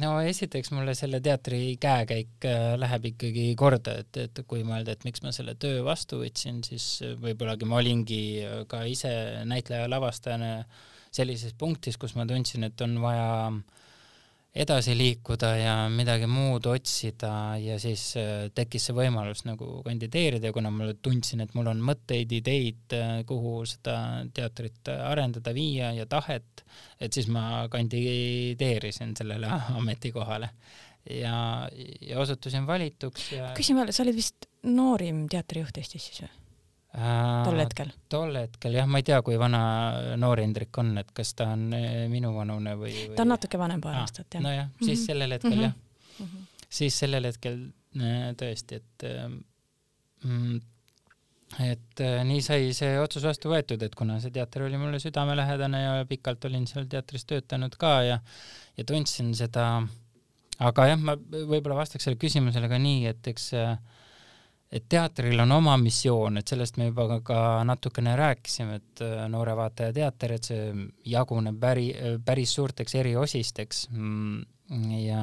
no 0.00 0.16
esiteks 0.20 0.72
mulle 0.74 0.94
selle 0.98 1.20
teatri 1.24 1.76
käekäik 1.80 2.44
äh, 2.48 2.74
läheb 2.80 3.10
ikkagi 3.12 3.46
korda, 3.58 3.98
et, 4.02 4.18
et 4.24 4.42
kui 4.48 4.64
mõelda, 4.66 4.96
et 4.96 5.06
miks 5.06 5.22
ma 5.22 5.32
selle 5.34 5.54
töö 5.54 5.84
vastu 5.86 6.20
võtsin, 6.24 6.62
siis 6.66 6.88
võib-olla 7.22 7.56
ma 7.64 7.80
olingi 7.80 8.20
ka 8.68 8.82
ise 8.90 9.12
näitleja 9.46 9.88
lavastajana 9.90 10.52
sellises 11.16 11.54
punktis, 11.56 11.96
kus 11.96 12.16
ma 12.18 12.26
tundsin, 12.28 12.66
et 12.66 12.80
on 12.84 12.98
vaja 13.00 13.28
edasi 14.56 14.94
liikuda 14.96 15.50
ja 15.60 15.74
midagi 15.92 16.28
muud 16.30 16.66
otsida 16.70 17.30
ja 17.60 17.76
siis 17.80 18.04
äh, 18.20 18.46
tekkis 18.56 18.88
see 18.88 18.96
võimalus 18.96 19.44
nagu 19.44 19.82
kandideerida 19.84 20.48
ja 20.48 20.56
kuna 20.56 20.72
ma 20.72 20.88
tundsin, 21.02 21.42
et 21.44 21.52
mul 21.56 21.68
on 21.72 21.82
mõtteid, 21.84 22.32
ideid, 22.38 22.96
äh, 22.96 23.18
kuhu 23.28 23.58
seda 23.68 23.98
teatrit 24.34 24.88
arendada, 24.96 25.52
viia 25.56 25.92
ja 25.96 26.08
tahet, 26.08 26.64
et 27.00 27.12
siis 27.12 27.28
ma 27.32 27.66
kandideerisin 27.72 29.12
sellele 29.18 29.52
ametikohale 29.80 30.50
ja, 31.10 31.36
ja 32.00 32.18
osutusin 32.20 32.66
valituks 32.66 33.30
ja 33.36 33.52
küsin 33.56 33.78
veel, 33.78 33.92
sa 33.92 34.06
olid 34.06 34.18
vist 34.18 34.48
noorim 34.66 35.26
teatrijuht 35.32 35.78
Eestis 35.82 36.10
siis 36.10 36.24
või? 36.24 36.32
Tol 36.96 37.60
hetkel? 37.60 37.90
tol 38.12 38.38
hetkel 38.40 38.78
jah, 38.78 38.86
ma 38.88 39.00
ei 39.02 39.06
tea, 39.06 39.18
kui 39.24 39.38
vana 39.40 39.62
noor 40.20 40.40
Hendrik 40.40 40.78
on, 40.80 40.94
et 41.02 41.10
kas 41.16 41.34
ta 41.38 41.50
on 41.54 41.66
eh, 41.76 42.06
minuvanune 42.12 42.76
või, 42.78 42.94
või...? 42.94 43.16
ta 43.18 43.26
on 43.26 43.34
natuke 43.34 43.60
vanem 43.60 43.82
paar 43.84 44.00
aastat, 44.02 44.28
jah. 44.32 44.44
nojah, 44.44 44.70
siis 44.80 44.86
mm 44.86 44.94
-hmm. 44.94 45.06
sellel 45.10 45.36
hetkel 45.36 45.50
mm 45.50 45.58
-hmm. 45.58 45.66
jah 45.66 45.74
mm. 46.20 46.30
-hmm. 46.30 46.64
siis 46.80 47.02
sellel 47.04 47.28
hetkel 47.30 47.60
eh, 48.00 48.32
tõesti, 48.40 48.80
et 48.80 49.06
mm, 50.24 50.60
et 51.62 52.00
nii 52.26 52.40
sai 52.42 52.72
see 52.74 52.96
otsus 53.00 53.22
vastu 53.22 53.48
võetud, 53.52 53.82
et 53.82 53.94
kuna 53.94 54.18
see 54.20 54.30
teater 54.34 54.64
oli 54.66 54.76
mulle 54.76 54.98
südamelähedane 54.98 55.82
ja 55.82 56.06
pikalt 56.08 56.44
olin 56.44 56.66
seal 56.66 56.88
teatris 56.90 57.24
töötanud 57.24 57.76
ka 57.78 58.02
ja 58.02 58.18
ja 58.76 58.84
tundsin 58.84 59.34
seda, 59.34 59.86
aga 60.58 60.86
jah, 60.86 60.98
ma 61.00 61.14
võib-olla 61.16 61.78
vastaks 61.78 62.04
sellele 62.04 62.20
küsimusele 62.20 62.68
ka 62.68 62.78
nii, 62.78 63.06
et 63.12 63.30
eks 63.32 63.52
äh, 63.54 63.78
et 64.76 64.84
teatril 64.88 65.40
on 65.40 65.52
oma 65.56 65.76
missioon, 65.80 66.40
et 66.40 66.48
sellest 66.48 66.76
me 66.80 66.90
juba 66.90 67.20
ka 67.24 67.38
natukene 67.66 68.16
rääkisime, 68.18 68.80
et 68.80 69.04
äh, 69.04 69.24
Noore 69.32 69.56
Vaataja 69.56 69.94
teater, 69.96 70.36
et 70.36 70.50
see 70.50 70.88
jaguneb 71.12 71.58
päri, 71.60 71.88
päris 72.24 72.54
suurteks 72.58 72.96
eriosisteks 73.00 73.86
mm, 73.92 74.40
ja 75.06 75.20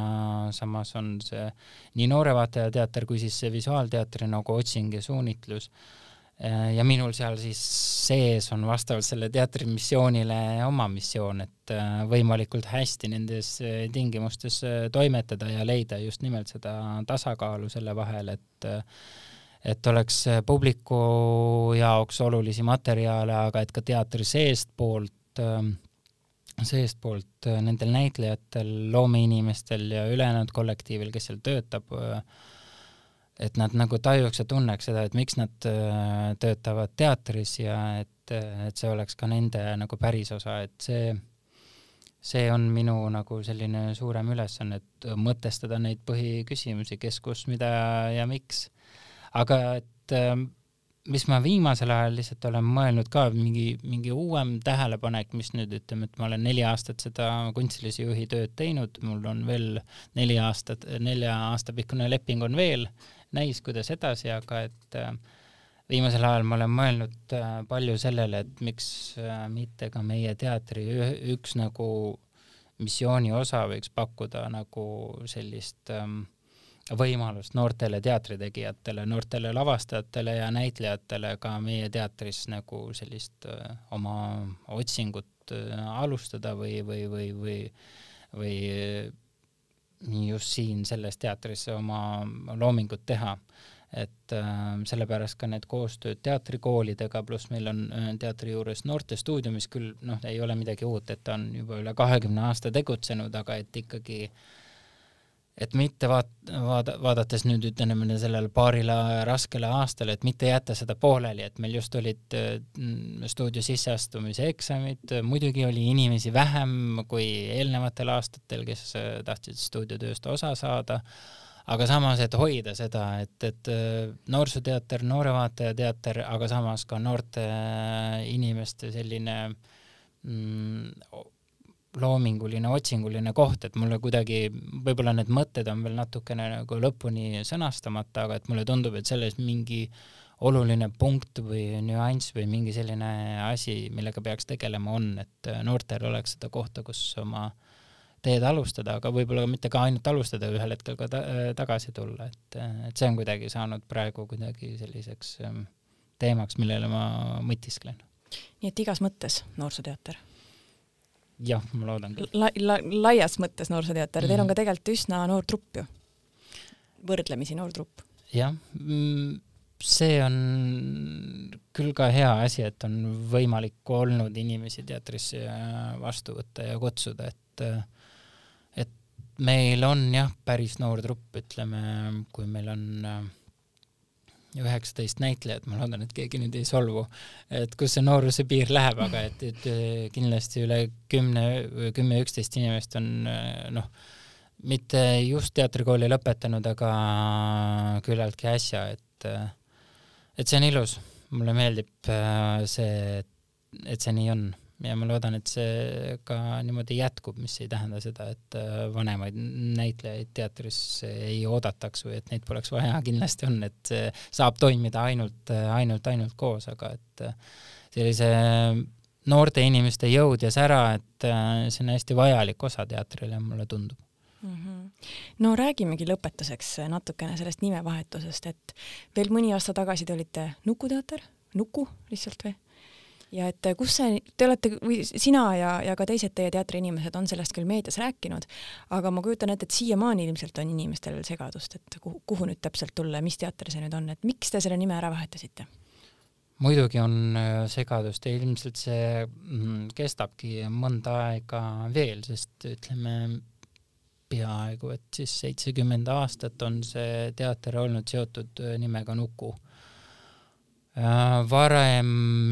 samas 0.55 0.95
on 0.99 1.17
see 1.23 1.47
nii 1.99 2.07
Noore 2.11 2.33
Vaataja 2.35 2.71
teater 2.73 3.05
kui 3.09 3.19
siis 3.21 3.35
see 3.43 3.51
visuaalteatri 3.53 4.29
nagu 4.31 4.55
otsing 4.55 4.93
ja 4.95 5.01
suunitlus. 5.03 5.69
Äh, 6.43 6.71
ja 6.77 6.85
minul 6.87 7.13
seal 7.13 7.37
siis 7.37 7.59
sees 8.07 8.47
on 8.55 8.65
vastavalt 8.65 9.05
selle 9.05 9.29
teatri 9.33 9.67
missioonile 9.69 10.63
oma 10.65 10.87
missioon, 10.89 11.43
et 11.45 11.75
äh, 11.75 12.01
võimalikult 12.09 12.71
hästi 12.71 13.11
nendes 13.13 13.51
tingimustes 13.93 14.63
toimetada 14.91 15.51
ja 15.51 15.67
leida 15.67 16.01
just 16.01 16.25
nimelt 16.25 16.49
seda 16.55 16.79
tasakaalu 17.07 17.69
selle 17.69 17.93
vahel, 17.95 18.33
et 18.33 18.73
et 19.65 19.87
oleks 19.87 20.25
publiku 20.45 20.97
jaoks 21.77 22.21
olulisi 22.21 22.63
materjale, 22.67 23.35
aga 23.47 23.63
et 23.63 23.71
ka 23.71 23.81
teatri 23.85 24.25
seestpoolt, 24.27 25.39
ähm, 25.39 25.75
seestpoolt 26.61 27.47
äh, 27.47 27.61
nendel 27.63 27.93
näitlejatel, 27.95 28.73
loomeinimestel 28.91 29.89
ja 29.91 30.07
ülejäänud 30.11 30.51
kollektiivil, 30.53 31.11
kes 31.13 31.29
seal 31.29 31.39
töötab, 31.43 31.95
äh, 31.95 32.21
et 33.39 33.57
nad 33.57 33.73
nagu 33.77 33.97
tajuks 34.03 34.43
ja 34.43 34.45
tunneks 34.45 34.91
seda, 34.91 35.05
et 35.07 35.15
miks 35.17 35.39
nad 35.39 35.69
äh, 35.69 36.33
töötavad 36.39 36.93
teatris 36.99 37.57
ja 37.63 37.77
et, 38.03 38.35
et 38.67 38.77
see 38.77 38.91
oleks 38.91 39.15
ka 39.19 39.27
nende 39.31 39.63
nagu 39.79 39.97
päris 39.99 40.31
osa, 40.35 40.61
et 40.67 40.75
see 40.83 41.13
see 42.23 42.45
on 42.51 42.69
minu 42.71 42.95
nagu 43.11 43.41
selline 43.43 43.89
suurem 43.97 44.29
ülesanne, 44.31 44.79
et 44.79 45.07
mõtestada 45.19 45.75
neid 45.81 45.99
põhiküsimusi, 46.07 46.95
kes, 46.95 47.19
kus, 47.19 47.47
mida 47.51 47.67
ja 48.15 48.23
miks 48.29 48.69
aga 49.39 49.59
et 49.79 50.15
ähm, 50.17 50.47
mis 51.11 51.25
ma 51.27 51.39
viimasel 51.43 51.91
ajal 51.91 52.15
lihtsalt 52.15 52.45
olen 52.47 52.67
mõelnud 52.75 53.09
ka, 53.11 53.25
mingi, 53.35 53.73
mingi 53.83 54.13
uuem 54.15 54.55
tähelepanek, 54.63 55.33
mis 55.35 55.51
nüüd 55.55 55.73
ütleme, 55.75 56.07
et 56.07 56.19
ma 56.19 56.29
olen 56.29 56.45
neli 56.47 56.63
aastat 56.67 57.03
seda 57.03 57.29
kunstilise 57.55 58.05
juhi 58.05 58.23
tööd 58.31 58.53
teinud, 58.59 58.99
mul 59.03 59.23
on 59.27 59.43
veel 59.47 59.81
neli 60.15 60.37
aastat, 60.39 60.87
nelja 61.03 61.35
aasta 61.49 61.75
pikkune 61.75 62.07
leping 62.11 62.43
on 62.47 62.55
veel, 62.55 62.87
näis, 63.35 63.59
kuidas 63.65 63.91
edasi, 63.91 64.31
aga 64.31 64.63
et 64.69 64.99
äh, 64.99 65.11
viimasel 65.91 66.23
ajal 66.23 66.47
ma 66.47 66.59
olen 66.59 66.75
mõelnud 66.79 67.35
äh, 67.35 67.55
palju 67.67 67.97
sellele, 67.99 68.45
et 68.45 68.63
miks 68.63 68.87
äh, 69.19 69.47
mitte 69.51 69.91
ka 69.91 70.03
meie 70.05 70.35
teatri 70.39 70.85
üks 71.35 71.57
nagu 71.59 71.87
missiooni 72.83 73.33
osa 73.35 73.65
võiks 73.69 73.91
pakkuda 73.93 74.47
nagu 74.51 74.85
sellist 75.29 75.91
ähm, 75.93 76.23
võimalust 76.97 77.55
noortele 77.57 78.01
teatritegijatele, 78.01 79.05
noortele 79.05 79.53
lavastajatele 79.53 80.35
ja 80.37 80.51
näitlejatele 80.53 81.35
ka 81.41 81.57
meie 81.63 81.89
teatris 81.93 82.45
nagu 82.51 82.85
sellist 82.95 83.47
oma 83.91 84.15
otsingut 84.67 85.53
alustada 85.53 86.53
või, 86.55 86.79
või, 86.87 87.03
või, 87.11 87.27
või, 87.39 87.57
või 88.35 88.55
just 90.29 90.55
siin 90.55 90.85
selles 90.85 91.17
teatris 91.17 91.67
oma 91.73 92.23
loomingut 92.55 93.05
teha. 93.05 93.37
et 93.93 94.33
äh, 94.33 94.79
sellepärast 94.89 95.37
ka 95.37 95.45
need 95.47 95.67
koostööd 95.69 96.17
teatrikoolidega, 96.25 97.19
pluss 97.23 97.51
meil 97.51 97.67
on 97.69 97.83
teatri 98.19 98.55
juures 98.55 98.81
noortestuudio, 98.89 99.51
mis 99.53 99.67
küll 99.69 99.91
noh, 100.01 100.17
ei 100.25 100.39
ole 100.41 100.55
midagi 100.57 100.85
uut, 100.85 101.11
et 101.13 101.21
ta 101.23 101.35
on 101.35 101.43
juba 101.53 101.77
üle 101.77 101.93
kahekümne 101.93 102.41
aasta 102.47 102.71
tegutsenud, 102.73 103.35
aga 103.37 103.59
et 103.61 103.77
ikkagi 103.83 104.17
äh, 104.25 104.47
et 105.57 105.75
mitte 105.77 106.09
vaat-, 106.09 106.49
vaada-, 106.49 106.95
vaadates 107.01 107.45
nüüd 107.45 107.65
ütleme 107.69 108.17
sellele 108.17 108.49
paarile 108.53 108.95
raskele 109.27 109.69
aastale, 109.69 110.15
et 110.17 110.25
mitte 110.25 110.49
jätta 110.49 110.75
seda 110.77 110.95
pooleli, 110.99 111.45
et 111.45 111.61
meil 111.61 111.77
just 111.77 111.95
olid 111.99 112.35
mm, 112.37 113.27
stuudio 113.29 113.61
sisseastumise 113.65 114.47
eksamid, 114.49 115.13
muidugi 115.25 115.65
oli 115.67 115.85
inimesi 115.91 116.33
vähem 116.33 117.03
kui 117.09 117.27
eelnevatel 117.59 118.13
aastatel, 118.15 118.65
kes 118.67 118.83
äh, 118.97 119.09
tahtsid 119.25 119.59
stuudiotööst 119.61 120.25
osa 120.33 120.55
saada, 120.57 121.03
aga 121.73 121.87
samas, 121.87 122.23
et 122.23 122.33
hoida 122.39 122.73
seda, 122.77 123.05
et, 123.23 123.37
et 123.45 123.71
äh, 123.71 124.09
noorsooteater, 124.33 125.05
noorevaataja 125.05 125.77
teater, 125.77 126.23
aga 126.25 126.49
samas 126.49 126.87
ka 126.89 126.97
noorte 126.99 127.45
äh, 127.45 128.23
inimeste 128.33 128.89
selline 128.95 129.37
mm, 129.53 130.89
loominguline, 132.01 132.69
otsinguline 132.73 133.33
koht, 133.37 133.67
et 133.67 133.75
mulle 133.79 133.99
kuidagi, 134.01 134.47
võib-olla 134.85 135.13
need 135.17 135.29
mõtted 135.33 135.67
on 135.71 135.83
veel 135.85 135.95
natukene 135.97 136.49
nagu 136.57 136.79
lõpuni 136.81 137.43
sõnastamata, 137.47 138.27
aga 138.27 138.39
et 138.39 138.49
mulle 138.49 138.65
tundub, 138.67 138.95
et 138.97 139.09
selles 139.09 139.37
mingi 139.37 139.85
oluline 140.43 140.89
punkt 140.99 141.39
või 141.45 141.67
nüanss 141.85 142.33
või 142.35 142.47
mingi 142.49 142.73
selline 142.75 143.11
asi, 143.45 143.87
millega 143.93 144.23
peaks 144.25 144.49
tegelema, 144.49 144.97
on, 144.97 145.13
et 145.21 145.51
noortel 145.63 146.07
oleks 146.09 146.35
seda 146.35 146.49
kohta, 146.53 146.83
kus 146.83 147.01
oma 147.21 147.47
teed 148.23 148.43
alustada, 148.47 148.97
aga 148.99 149.11
võib-olla 149.13 149.45
mitte 149.51 149.69
ka 149.71 149.83
ainult 149.85 150.07
alustada, 150.07 150.49
ühel 150.51 150.75
hetkel 150.75 150.97
ka 150.99 151.09
ta 151.11 151.21
tagasi 151.59 151.91
tulla, 151.95 152.29
et, 152.31 152.59
et 152.89 152.97
see 152.97 153.09
on 153.11 153.19
kuidagi 153.19 153.51
saanud 153.51 153.83
praegu 153.91 154.25
kuidagi 154.31 154.73
selliseks 154.79 155.37
ähm, 155.43 155.65
teemaks, 156.23 156.57
millele 156.59 156.87
ma 156.91 157.05
mõtisklen. 157.43 157.99
nii 158.63 158.71
et 158.71 158.85
igas 158.85 159.03
mõttes 159.03 159.43
Noorsooteater 159.59 160.17
jah, 161.43 161.63
ma 161.77 161.91
loodan 161.91 162.15
küll 162.17 162.37
la,. 162.37 162.51
La, 162.59 162.77
laias 162.81 163.39
mõttes 163.41 163.71
noorsooteater 163.73 164.23
mm., 164.23 164.31
teil 164.31 164.43
on 164.43 164.51
ka 164.51 164.57
tegelikult 164.59 164.93
üsna 164.95 165.23
noor 165.29 165.47
trupp 165.49 165.81
ju, 165.81 165.85
võrdlemisi 167.09 167.57
noor 167.59 167.73
trupp. 167.75 168.03
jah, 168.33 168.55
mm, 168.79 169.35
see 169.83 170.17
on 170.23 170.37
küll 171.75 171.93
ka 171.97 172.09
hea 172.13 172.31
asi, 172.45 172.63
et 172.67 172.87
on 172.87 172.99
võimalik 173.31 173.93
olnud 173.95 174.35
inimesi 174.37 174.85
teatrisse 174.87 175.43
vastu 176.01 176.37
võtta 176.37 176.67
ja 176.69 176.79
kutsuda, 176.81 177.29
et 177.29 177.39
et 178.79 178.91
meil 179.45 179.83
on 179.85 180.07
jah, 180.13 180.31
päris 180.45 180.79
noor 180.81 181.01
trupp, 181.05 181.35
ütleme, 181.37 181.81
kui 182.33 182.47
meil 182.49 182.71
on 182.73 182.83
äh, 183.05 183.23
üheksateist 184.59 185.21
näitlejat, 185.23 185.67
ma 185.69 185.79
loodan, 185.81 186.03
et 186.05 186.13
keegi 186.15 186.41
nüüd 186.41 186.55
ei 186.59 186.65
solvu, 186.67 187.05
et 187.53 187.73
kus 187.79 187.95
see 187.97 188.03
nooruse 188.05 188.45
piir 188.49 188.71
läheb, 188.73 188.99
aga 189.05 189.23
et, 189.29 189.45
et 189.49 189.67
kindlasti 190.13 190.65
üle 190.65 190.79
kümne, 191.11 191.45
kümme, 191.95 192.19
üksteist 192.23 192.57
inimest 192.59 192.97
on 192.99 193.09
noh, 193.73 193.89
mitte 194.69 195.01
just 195.25 195.55
teatrikooli 195.57 196.09
lõpetanud, 196.11 196.67
aga 196.73 196.91
küllaltki 198.05 198.51
äsja, 198.53 198.87
et 198.93 199.29
et 200.33 200.49
see 200.49 200.57
on 200.59 200.67
ilus, 200.67 200.97
mulle 201.33 201.53
meeldib 201.55 202.11
see, 202.69 203.23
et 203.85 204.01
see 204.01 204.13
nii 204.15 204.31
on 204.33 204.47
ja 204.83 204.95
ma 204.99 205.07
loodan, 205.07 205.37
et 205.39 205.49
see 205.49 206.17
ka 206.27 206.37
niimoodi 206.65 206.97
jätkub, 206.99 207.37
mis 207.41 207.55
ei 207.63 207.69
tähenda 207.71 208.01
seda, 208.03 208.29
et 208.33 208.57
äh, 208.59 208.73
vanemaid 208.93 209.37
näitlejaid 209.77 210.33
teatris 210.35 210.77
ei 211.07 211.41
oodataks 211.47 212.05
või 212.07 212.17
et 212.19 212.33
neid 212.33 212.47
poleks 212.47 212.73
vaja, 212.73 212.99
kindlasti 213.07 213.47
on, 213.49 213.61
et 213.69 213.93
see 213.93 214.09
saab 214.29 214.59
toimida 214.61 215.05
ainult, 215.09 215.53
ainult, 215.77 216.11
ainult 216.11 216.35
koos, 216.39 216.67
aga 216.71 216.93
et 216.97 217.25
äh, 217.29 217.55
sellise 217.93 218.29
noorte 219.31 219.63
inimeste 219.63 220.09
jõud 220.11 220.43
ja 220.43 220.51
sära, 220.53 220.85
et 220.99 221.27
äh, 221.29 221.67
see 221.73 221.85
on 221.85 221.93
hästi 221.95 222.17
vajalik 222.17 222.69
osa 222.69 222.87
teatrile, 222.89 223.39
mulle 223.39 223.67
tundub 223.69 223.99
mm. 224.43 224.55
-hmm. 224.55 224.89
no 225.39 225.55
räägimegi 225.55 226.07
lõpetuseks 226.09 226.75
natukene 226.89 227.37
sellest 227.37 227.61
nimevahetusest, 227.61 228.45
et 228.45 228.75
veel 229.15 229.31
mõni 229.31 229.53
aasta 229.53 229.73
tagasi 229.73 230.05
te 230.05 230.13
olite 230.13 230.51
Nuku 230.65 230.89
teater, 230.91 231.23
Nuku 231.53 231.87
lihtsalt 232.11 232.43
või? 232.43 232.55
Ja 233.33 233.49
et 233.51 233.69
kus 233.77 233.97
see, 233.99 234.21
te 234.37 234.47
olete 234.47 234.73
või 234.77 235.01
sina 235.07 235.45
ja, 235.57 235.73
ja 235.85 235.95
ka 235.99 236.07
teised 236.09 236.35
teie 236.37 236.51
teatriinimesed 236.53 237.15
on 237.17 237.27
sellest 237.29 237.55
küll 237.55 237.67
meedias 237.69 237.97
rääkinud, 238.01 238.47
aga 238.95 239.11
ma 239.13 239.23
kujutan 239.25 239.53
ette, 239.53 239.67
et 239.69 239.77
siiamaani 239.77 240.27
ilmselt 240.27 240.59
on 240.61 240.73
inimestel 240.73 241.17
veel 241.17 241.27
segadust, 241.27 241.77
et 241.79 241.99
kuhu, 242.01 242.21
kuhu 242.29 242.49
nüüd 242.49 242.61
täpselt 242.63 242.93
tulla 242.95 243.21
ja 243.21 243.25
mis 243.25 243.39
teater 243.41 243.71
see 243.73 243.83
nüüd 243.83 243.95
on, 243.97 244.11
et 244.13 244.27
miks 244.27 244.53
te 244.53 244.61
selle 244.63 244.77
nime 244.79 244.97
ära 244.99 245.11
vahetasite? 245.13 245.67
muidugi 246.63 246.99
on 247.01 247.35
äh, 247.35 247.63
segadust 247.67 248.27
ja 248.27 248.35
ilmselt 248.37 248.77
see 248.79 249.25
mm, 249.25 249.89
kestabki 249.97 250.61
mõnda 250.71 251.17
aega 251.25 251.63
veel, 251.91 252.21
sest 252.23 252.69
ütleme 252.69 253.15
peaaegu 254.33 254.93
et 254.93 255.09
siis 255.17 255.33
seitsekümmend 255.43 256.07
aastat 256.13 256.61
on 256.65 256.79
see 256.85 257.33
teater 257.37 257.81
olnud 257.83 258.07
seotud 258.09 258.63
äh, 258.63 258.77
nimega 258.81 259.17
Nuku 259.17 259.51
varem, 260.95 262.09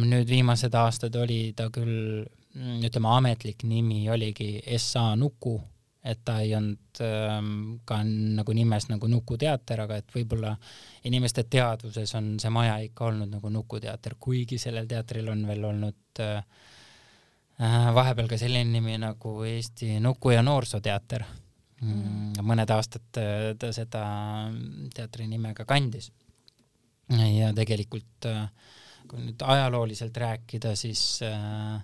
nüüd 0.09 0.29
viimased 0.29 0.73
aastad 0.73 1.15
oli 1.15 1.53
ta 1.57 1.69
küll, 1.73 2.23
mm, 2.55 2.79
ütleme, 2.87 3.11
ametlik 3.17 3.63
nimi 3.69 4.09
oligi 4.09 4.61
SA 4.77 5.15
Nuku, 5.15 5.59
et 6.03 6.23
ta 6.25 6.39
ei 6.41 6.55
olnud 6.57 7.01
ähm, 7.05 7.51
ka 7.85 7.99
nagu 8.03 8.53
nimes 8.57 8.89
nagu 8.89 9.07
Nuku 9.07 9.37
teater, 9.37 9.83
aga 9.85 9.99
et 10.01 10.15
võib-olla 10.15 10.55
inimeste 11.05 11.43
teadvuses 11.43 12.15
on 12.17 12.33
see 12.41 12.49
maja 12.49 12.79
ikka 12.81 13.11
olnud 13.11 13.29
nagu 13.29 13.49
Nuku 13.53 13.79
teater, 13.79 14.17
kuigi 14.19 14.57
sellel 14.57 14.89
teatril 14.89 15.29
on 15.29 15.45
veel 15.47 15.67
olnud 15.69 16.23
äh, 16.25 16.41
äh 17.61 17.93
vahepeal 17.93 18.27
ka 18.27 18.41
selline 18.41 18.73
nimi 18.73 18.97
nagu 18.97 19.43
Eesti 19.45 19.99
Nuku- 19.99 20.33
ja 20.33 20.41
Noorsooteater. 20.41 21.25
Mm.. 21.81 22.35
mõned 22.45 22.69
aastad 22.69 23.17
äh, 23.17 23.53
ta 23.57 23.71
seda 23.73 24.01
teatri 24.93 25.25
nime 25.25 25.53
ka 25.57 25.65
kandis 25.65 26.11
ja 27.11 27.51
tegelikult 27.55 28.29
äh, 28.29 28.47
kui 29.09 29.25
nüüd 29.25 29.43
ajalooliselt 29.43 30.17
rääkida, 30.17 30.75
siis 30.79 31.03
äh, 31.25 31.81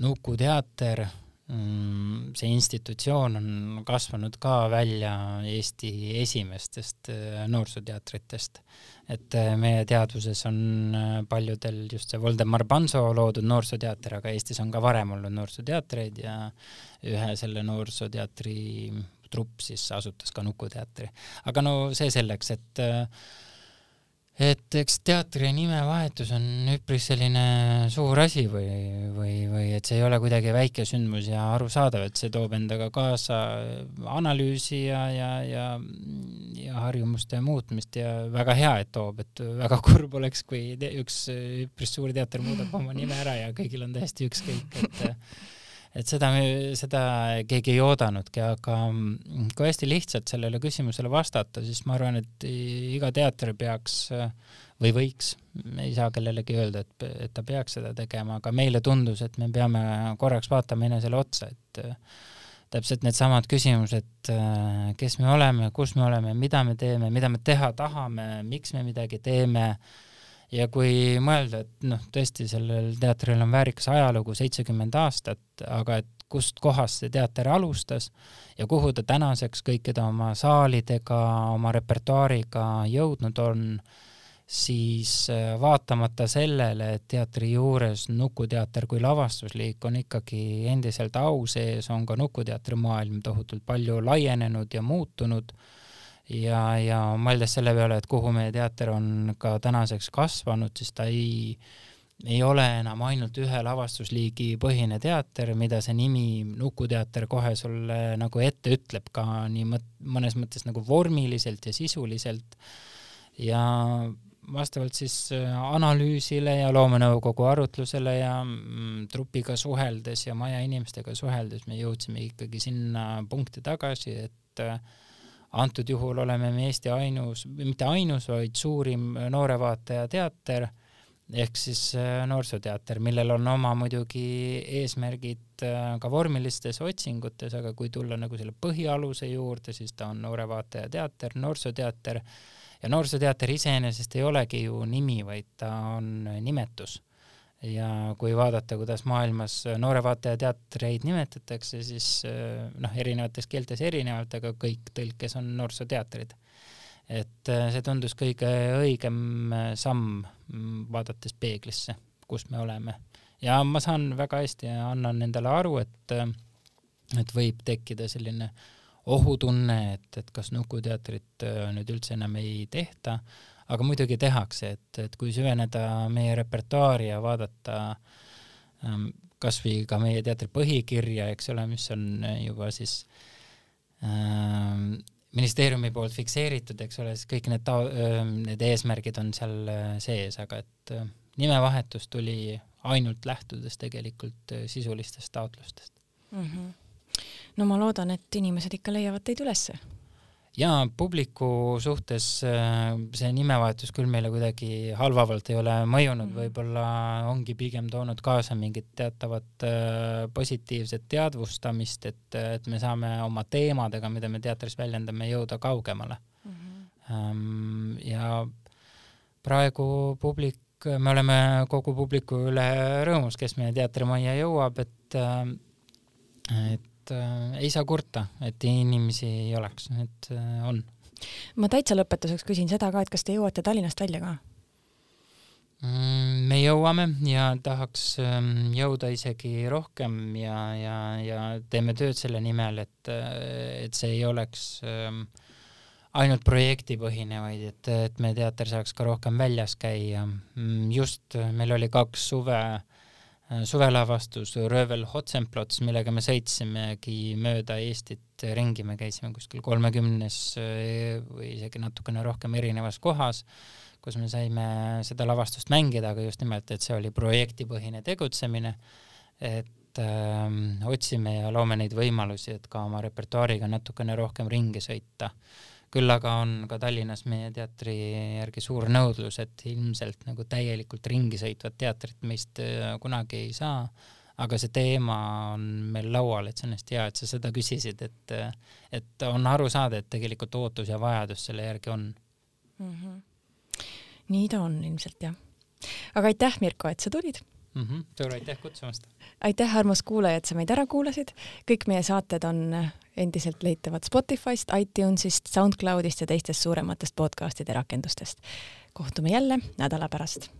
Nuku 0.00 0.36
teater, 0.38 1.02
mm, 1.50 2.30
see 2.38 2.52
institutsioon 2.54 3.36
on 3.40 3.48
kasvanud 3.84 4.36
ka 4.40 4.68
välja 4.70 5.12
Eesti 5.50 5.90
esimestest 6.20 7.10
äh, 7.12 7.44
noorsooteatritest. 7.50 8.62
et 9.10 9.34
meie 9.58 9.82
teadvuses 9.90 10.44
on 10.46 10.94
paljudel 11.28 11.88
just 11.90 12.12
see 12.12 12.20
Voldemar 12.22 12.62
Panso 12.70 13.00
loodud 13.10 13.42
noorsooteater, 13.42 14.20
aga 14.20 14.30
Eestis 14.30 14.60
on 14.62 14.70
ka 14.70 14.82
varem 14.82 15.16
olnud 15.16 15.34
noorsooteatreid 15.34 16.20
ja 16.22 16.34
ühe 17.10 17.32
selle 17.36 17.64
noorsooteatri 17.66 18.60
trupp 19.30 19.62
siis 19.64 19.88
asutas 19.96 20.30
ka 20.34 20.44
Nuku 20.46 20.68
teatri. 20.70 21.08
aga 21.50 21.62
no 21.62 21.74
see 21.96 22.10
selleks, 22.14 22.50
et 22.54 22.82
äh, 22.84 23.26
et 24.40 24.76
eks 24.80 25.00
teatri 25.04 25.50
nimevahetus 25.52 26.30
on 26.32 26.44
üpris 26.72 27.10
selline 27.10 27.42
suur 27.92 28.22
asi 28.22 28.46
või, 28.48 28.70
või, 29.12 29.34
või 29.50 29.66
et 29.76 29.88
see 29.88 29.98
ei 29.98 30.04
ole 30.06 30.20
kuidagi 30.22 30.54
väike 30.54 30.86
sündmus 30.88 31.28
ja 31.28 31.50
arusaadav, 31.56 32.06
et 32.08 32.20
see 32.20 32.32
toob 32.32 32.54
endaga 32.56 32.88
kaasa 32.94 33.40
analüüsi 34.16 34.86
ja, 34.86 35.02
ja, 35.12 35.30
ja, 35.44 35.66
ja 36.56 36.86
harjumuste 36.86 37.42
muutmist 37.44 38.00
ja 38.00 38.14
väga 38.32 38.56
hea, 38.56 38.74
et 38.84 38.92
toob, 38.96 39.20
et 39.26 39.44
väga 39.60 39.80
kurb 39.84 40.16
oleks, 40.22 40.44
kui 40.48 40.76
üks 41.02 41.22
üpris 41.34 41.96
suur 41.98 42.14
teater 42.16 42.44
muudab 42.44 42.72
oma 42.80 42.96
nime 42.96 43.18
ära 43.20 43.36
ja 43.42 43.54
kõigil 43.56 43.84
on 43.84 43.96
täiesti 43.96 44.30
ükskõik, 44.30 44.80
et 44.84 45.08
et 45.96 46.06
seda, 46.06 46.30
seda 46.78 47.02
keegi 47.50 47.74
ei 47.74 47.82
oodanudki, 47.82 48.42
aga 48.44 48.78
kui 49.56 49.66
hästi 49.66 49.88
lihtsalt 49.90 50.30
sellele 50.30 50.60
küsimusele 50.62 51.10
vastata, 51.10 51.62
siis 51.66 51.82
ma 51.88 51.96
arvan, 51.96 52.20
et 52.20 52.46
iga 52.46 53.10
teater 53.14 53.54
peaks 53.58 54.02
või 54.80 54.92
võiks, 54.96 55.34
ei 55.82 55.92
saa 55.96 56.10
kellelegi 56.14 56.56
öelda, 56.56 56.84
et, 56.86 57.06
et 57.26 57.32
ta 57.34 57.44
peaks 57.46 57.78
seda 57.78 57.92
tegema, 57.96 58.38
aga 58.38 58.52
meile 58.54 58.80
tundus, 58.84 59.22
et 59.26 59.36
me 59.42 59.50
peame 59.52 59.82
korraks 60.20 60.50
vaatama 60.52 60.86
enesele 60.88 61.18
otsa, 61.18 61.50
et 61.50 61.82
täpselt 62.70 63.02
needsamad 63.02 63.48
küsimused, 63.50 64.30
kes 64.96 65.18
me 65.18 65.32
oleme, 65.34 65.72
kus 65.74 65.96
me 65.98 66.06
oleme, 66.06 66.36
mida 66.38 66.62
me 66.64 66.76
teeme, 66.78 67.10
mida 67.10 67.28
me 67.28 67.42
teha 67.42 67.72
tahame, 67.76 68.28
miks 68.46 68.76
me 68.76 68.84
midagi 68.86 69.18
teeme 69.18 69.72
ja 70.52 70.68
kui 70.68 71.18
mõelda, 71.22 71.64
et 71.64 71.88
noh, 71.88 72.00
tõesti 72.12 72.48
sellel 72.50 72.94
teatril 73.00 73.42
on 73.42 73.52
väärikas 73.52 73.90
ajalugu, 73.92 74.34
seitsekümmend 74.34 74.96
aastat, 74.98 75.42
aga 75.66 76.00
et 76.02 76.08
kust 76.30 76.60
kohast 76.62 77.02
see 77.02 77.10
teater 77.10 77.48
alustas 77.50 78.10
ja 78.58 78.66
kuhu 78.70 78.92
ta 78.94 79.02
tänaseks 79.06 79.64
kõikide 79.66 80.02
oma 80.04 80.30
saalidega, 80.38 81.18
oma 81.54 81.72
repertuaariga 81.74 82.66
jõudnud 82.90 83.42
on, 83.42 83.64
siis 84.50 85.30
äh, 85.30 85.54
vaatamata 85.60 86.26
sellele, 86.30 86.94
et 86.96 87.04
teatri 87.08 87.52
juures 87.52 88.08
Nukuteater 88.10 88.86
kui 88.90 88.98
lavastusliik 89.02 89.84
on 89.86 90.00
ikkagi 90.02 90.66
endiselt 90.70 91.16
au 91.20 91.44
sees, 91.46 91.86
on 91.94 92.06
ka 92.06 92.16
Nukuteatri 92.18 92.78
maailm 92.78 93.20
tohutult 93.22 93.62
palju 93.66 94.00
laienenud 94.04 94.74
ja 94.74 94.82
muutunud 94.82 95.54
ja, 96.30 96.62
ja 96.80 97.00
mõeldes 97.20 97.56
selle 97.58 97.74
peale, 97.76 98.00
et 98.00 98.08
kuhu 98.10 98.32
meie 98.34 98.52
teater 98.54 98.92
on 98.94 99.34
ka 99.38 99.56
tänaseks 99.62 100.10
kasvanud, 100.14 100.72
siis 100.78 100.92
ta 100.96 101.06
ei, 101.10 101.56
ei 102.24 102.40
ole 102.46 102.66
enam 102.80 103.02
ainult 103.08 103.38
ühe 103.42 103.62
lavastusliigi 103.66 104.52
põhine 104.62 105.00
teater, 105.02 105.54
mida 105.58 105.80
see 105.84 105.96
nimi 105.98 106.24
Nukuteater 106.50 107.26
kohe 107.30 107.54
sulle 107.58 108.00
nagu 108.20 108.44
ette 108.44 108.76
ütleb 108.76 109.10
ka 109.12 109.26
nii 109.50 109.68
mõt-, 109.74 109.92
mõnes 110.04 110.38
mõttes 110.38 110.66
nagu 110.68 110.84
vormiliselt 110.86 111.70
ja 111.70 111.76
sisuliselt. 111.76 112.58
Ja 113.40 113.62
vastavalt 114.52 114.96
siis 114.98 115.14
äh, 115.36 115.50
analüüsile 115.74 116.56
ja 116.60 116.70
loomenõukogu 116.74 117.46
arutlusele 117.46 118.16
ja 118.18 118.32
mm, 118.44 119.06
trupiga 119.12 119.56
suheldes 119.56 120.26
ja 120.26 120.34
maja 120.34 120.60
inimestega 120.64 121.14
suheldes 121.16 121.66
me 121.70 121.78
jõudsime 121.78 122.24
ikkagi 122.24 122.60
sinna 122.62 123.22
punkti 123.30 123.62
tagasi, 123.64 124.16
et 124.26 124.64
äh, 124.64 124.80
antud 125.52 125.88
juhul 125.88 126.18
oleme 126.22 126.50
me 126.54 126.66
Eesti 126.66 126.90
ainus, 126.94 127.46
mitte 127.46 127.84
ainus, 127.84 128.28
vaid 128.28 128.54
suurim 128.54 129.16
noorevaataja 129.30 130.06
teater 130.08 130.68
ehk 131.32 131.56
siis 131.56 131.94
äh, 131.98 132.24
noorsooteater, 132.26 132.98
millel 133.02 133.30
on 133.36 133.48
oma 133.48 133.74
muidugi 133.78 134.22
eesmärgid 134.80 135.64
äh, 135.66 135.92
ka 136.02 136.10
vormilistes 136.10 136.80
otsingutes, 136.82 137.54
aga 137.54 137.72
kui 137.78 137.90
tulla 137.90 138.18
nagu 138.18 138.38
selle 138.38 138.54
põhialuse 138.54 139.30
juurde, 139.30 139.74
siis 139.76 139.94
ta 139.94 140.10
on 140.10 140.22
noorevaataja 140.26 140.90
teater, 140.90 141.36
noorsooteater. 141.38 142.20
Ja 142.82 142.88
noorsooteater 142.88 143.50
iseenesest 143.52 144.16
ei 144.16 144.22
olegi 144.24 144.62
ju 144.64 144.80
nimi, 144.88 145.20
vaid 145.26 145.52
ta 145.60 145.70
on 145.98 146.24
nimetus 146.40 146.96
ja 147.62 148.14
kui 148.18 148.32
vaadata, 148.36 148.76
kuidas 148.80 149.04
maailmas 149.08 149.62
noore 149.78 150.02
vaataja 150.04 150.38
teatreid 150.40 151.04
nimetatakse, 151.04 151.82
siis 151.84 152.08
eh, 152.28 152.62
noh, 152.80 152.94
erinevates 152.96 153.48
keeltes 153.50 153.82
erinevalt, 153.84 154.38
aga 154.38 154.54
kõik 154.56 154.92
tõlkes 154.96 155.36
on 155.40 155.52
noorsooteatrid. 155.58 156.34
et 157.08 157.52
eh, 157.52 157.68
see 157.74 157.82
tundus 157.84 158.16
kõige 158.16 158.48
õigem 158.80 159.52
samm, 159.74 160.24
mm, 160.48 160.86
vaadates 160.92 161.34
peeglisse, 161.34 161.96
kus 162.26 162.48
me 162.50 162.58
oleme. 162.64 162.94
ja 163.42 163.62
ma 163.64 163.80
saan 163.80 164.16
väga 164.16 164.40
hästi 164.40 164.66
ja 164.66 164.90
annan 164.90 165.22
endale 165.22 165.48
aru, 165.48 165.78
et, 165.78 166.16
et 167.18 167.34
võib 167.34 167.60
tekkida 167.64 168.08
selline 168.08 168.50
ohutunne, 169.06 169.94
et, 169.94 170.16
et 170.16 170.28
kas 170.32 170.52
Nukuteatrit 170.52 171.44
nüüd 171.74 171.88
üldse 171.90 172.14
enam 172.14 172.36
ei 172.36 172.66
tehta 172.70 173.18
aga 173.70 173.86
muidugi 173.86 174.18
tehakse, 174.20 174.74
et, 174.76 175.02
et 175.04 175.16
kui 175.18 175.32
süveneda 175.34 176.08
meie 176.12 176.34
repertuaari 176.38 177.10
ja 177.10 177.20
vaadata 177.22 177.76
ähm, 178.86 179.10
kas 179.40 179.60
või 179.64 179.84
ka 179.88 179.98
meie 180.02 180.22
teatri 180.24 180.50
põhikirja, 180.52 181.30
eks 181.34 181.52
ole, 181.54 181.64
mis 181.70 181.86
on 181.94 182.26
juba 182.42 182.68
siis 182.74 183.04
ähm, 184.04 184.98
ministeeriumi 185.36 185.90
poolt 185.94 186.12
fikseeritud, 186.12 186.80
eks 186.84 187.00
ole, 187.02 187.14
siis 187.16 187.28
kõik 187.30 187.48
need 187.52 187.64
ta-, 187.66 187.86
ähm, 187.88 188.34
need 188.48 188.62
eesmärgid 188.66 189.20
on 189.22 189.32
seal 189.36 189.56
äh, 189.70 189.94
sees, 190.02 190.40
aga 190.42 190.60
et 190.64 190.94
äh, 190.96 191.06
nimevahetus 191.40 192.08
tuli 192.10 192.58
ainult 192.90 193.28
lähtudes 193.28 193.78
tegelikult 193.80 194.56
äh, 194.56 194.66
sisulistest 194.66 195.32
taotlustest 195.32 195.92
mm. 196.30 196.44
-hmm. 196.44 197.22
no 197.56 197.64
ma 197.64 197.78
loodan, 197.78 198.10
et 198.10 198.36
inimesed 198.36 198.74
ikka 198.74 198.92
leiavad 198.92 199.24
teid 199.24 199.40
ülesse 199.44 199.78
ja 200.58 200.70
publiku 200.96 201.78
suhtes 201.80 202.42
äh, 202.44 202.94
see 203.14 203.30
nimevahetus 203.34 203.92
küll 203.94 204.10
meile 204.10 204.30
kuidagi 204.32 204.90
halvavalt 204.98 205.50
ei 205.52 205.58
ole 205.60 205.76
mõjunud, 205.86 206.30
mm. 206.32 206.38
võib-olla 206.42 206.86
ongi 207.30 207.54
pigem 207.58 207.90
toonud 207.92 208.20
kaasa 208.24 208.56
mingit 208.58 208.90
teatavat 208.98 209.66
äh, 209.66 210.24
positiivset 210.34 211.06
teadvustamist, 211.10 212.08
et, 212.10 212.38
et 212.40 212.66
me 212.70 212.80
saame 212.82 213.12
oma 213.22 213.44
teemadega, 213.46 214.10
mida 214.10 214.32
me 214.32 214.42
teatris 214.42 214.76
väljendame, 214.78 215.30
jõuda 215.30 215.60
kaugemale 215.62 216.18
mm. 216.44 216.58
-hmm. 217.06 217.94
ja 218.10 218.42
praegu 219.42 220.18
publik, 220.20 220.58
me 220.98 221.10
oleme 221.10 221.40
kogu 221.68 221.94
publiku 221.94 222.46
üle 222.50 222.68
rõõmus, 223.06 223.38
kes 223.38 223.56
meie 223.60 223.72
teatrimajja 223.76 224.34
jõuab, 224.42 224.82
et 224.82 225.20
et 226.50 226.89
et 227.10 227.16
äh, 227.18 227.58
ei 227.64 227.70
saa 227.70 227.84
kurta, 227.84 228.26
et 228.44 228.62
inimesi 228.64 229.26
ei 229.26 229.56
oleks, 229.56 229.90
et 230.00 230.30
äh, 230.34 230.68
on. 230.68 230.82
ma 231.56 231.68
täitsa 231.68 231.96
lõpetuseks 231.98 232.46
küsin 232.46 232.70
seda 232.70 232.90
ka, 232.92 233.02
et 233.02 233.10
kas 233.10 233.24
te 233.26 233.36
jõuate 233.36 233.64
Tallinnast 233.66 234.00
välja 234.00 234.22
ka? 234.22 234.36
Mm, 235.80 236.48
me 236.50 236.58
jõuame 236.60 237.06
ja 237.24 237.54
tahaks 237.62 238.18
ähm, 238.20 238.72
jõuda 238.76 239.08
isegi 239.14 239.64
rohkem 239.72 240.36
ja, 240.36 240.58
ja, 240.76 240.96
ja 241.24 241.44
teeme 241.72 241.94
tööd 241.96 242.18
selle 242.18 242.42
nimel, 242.44 242.82
et, 242.84 243.08
et 243.08 243.96
see 243.96 244.18
ei 244.18 244.26
oleks 244.28 244.82
ähm, 244.84 245.22
ainult 246.12 246.44
projektipõhine, 246.44 247.40
vaid 247.40 247.64
et, 247.70 247.92
et 248.10 248.20
meie 248.20 248.36
teater 248.36 248.68
saaks 248.68 248.92
ka 248.92 249.08
rohkem 249.08 249.40
väljas 249.40 249.78
käia. 249.80 250.26
Mm, 250.58 250.90
just 250.92 251.38
meil 251.56 251.72
oli 251.78 251.88
kaks 251.88 252.28
suve, 252.34 252.60
äh, 252.60 252.99
suvelavastus 253.66 254.54
Röövel 254.70 255.04
Hotsenplots, 255.10 255.80
millega 255.82 256.12
me 256.14 256.22
sõitsimegi 256.22 257.34
mööda 257.40 257.80
Eestit 257.82 258.44
ringi, 258.56 258.84
me 258.86 258.96
käisime 259.00 259.32
kuskil 259.34 259.62
kolmekümnes 259.64 260.40
äh, 260.62 261.20
või 261.26 261.54
isegi 261.56 261.82
natukene 261.82 262.22
rohkem 262.26 262.54
erinevas 262.60 263.00
kohas 263.02 263.44
kus 264.00 264.16
me 264.16 264.28
saime 264.32 264.66
seda 265.06 265.26
lavastust 265.28 265.70
mängida, 265.72 266.14
aga 266.14 266.24
just 266.24 266.40
nimelt, 266.40 266.70
et 266.72 266.84
see 266.84 266.96
oli 266.96 267.12
projektipõhine 267.14 268.02
tegutsemine, 268.04 268.72
et 269.44 270.00
ähm, 270.00 270.80
otsime 270.88 271.36
ja 271.36 271.50
loome 271.52 271.76
neid 271.80 271.94
võimalusi, 271.96 272.56
et 272.56 272.68
ka 272.70 272.84
oma 272.88 273.02
repertuaariga 273.04 273.68
natukene 273.68 274.16
rohkem 274.18 274.48
ringi 274.52 274.82
sõita. 274.84 275.30
Küll 275.90 276.10
aga 276.10 276.36
on 276.42 276.54
ka 276.70 276.78
Tallinnas 276.78 277.24
meie 277.30 277.50
teatri 277.54 277.96
järgi 278.38 278.62
suur 278.62 278.88
nõudlus, 278.92 279.40
et 279.42 279.66
ilmselt 279.70 280.26
nagu 280.28 280.46
täielikult 280.46 281.06
ringi 281.10 281.40
sõitvat 281.40 281.76
teatrit 281.78 282.22
meist 282.22 282.62
äh, 282.62 282.94
kunagi 283.02 283.44
ei 283.46 283.54
saa, 283.56 283.82
aga 284.40 284.58
see 284.58 284.72
teema 284.72 285.16
on 285.54 285.64
meil 285.94 286.12
laual, 286.12 286.48
et 286.48 286.58
see 286.58 286.68
on 286.68 286.76
hästi 286.76 286.96
hea, 286.96 287.08
et 287.10 287.22
sa 287.22 287.28
seda 287.28 287.50
küsisid, 287.54 288.06
et 288.06 288.36
et 289.00 289.26
on 289.26 289.46
aru 289.46 289.68
saada, 289.70 289.98
et 290.00 290.08
tegelikult 290.10 290.54
ootus 290.54 290.88
ja 290.88 291.00
vajadus 291.00 291.50
selle 291.50 291.66
järgi 291.66 291.90
on 291.90 292.06
mm. 292.78 292.94
-hmm 292.94 293.18
nii 294.30 294.48
ta 294.50 294.62
on 294.62 294.78
ilmselt 294.84 295.22
jah. 295.22 295.34
aga 296.14 296.30
aitäh, 296.30 296.58
Mirko, 296.60 296.90
et 296.90 297.00
sa 297.00 297.10
tulid 297.12 297.40
mm. 297.74 297.82
-hmm. 297.82 298.04
suur 298.22 298.34
aitäh 298.34 298.60
kutsumast. 298.62 299.06
aitäh, 299.40 299.76
armas 299.76 300.02
kuulaja, 300.02 300.36
et 300.36 300.44
sa 300.44 300.54
meid 300.54 300.70
ära 300.70 300.86
kuulasid. 300.86 301.32
kõik 301.70 301.86
meie 301.86 302.02
saated 302.02 302.44
on 302.44 302.90
endiselt 303.16 303.62
leitavad 303.62 304.04
Spotify'st, 304.04 304.72
iTunes'ist, 304.76 305.48
SoundCloud'ist 305.48 306.20
ja 306.20 306.26
teistest 306.26 306.62
suurematest 306.62 307.16
podcast'ide 307.16 307.72
rakendustest. 307.72 308.38
kohtume 308.92 309.28
jälle 309.28 309.58
nädala 309.78 310.08
pärast 310.08 310.50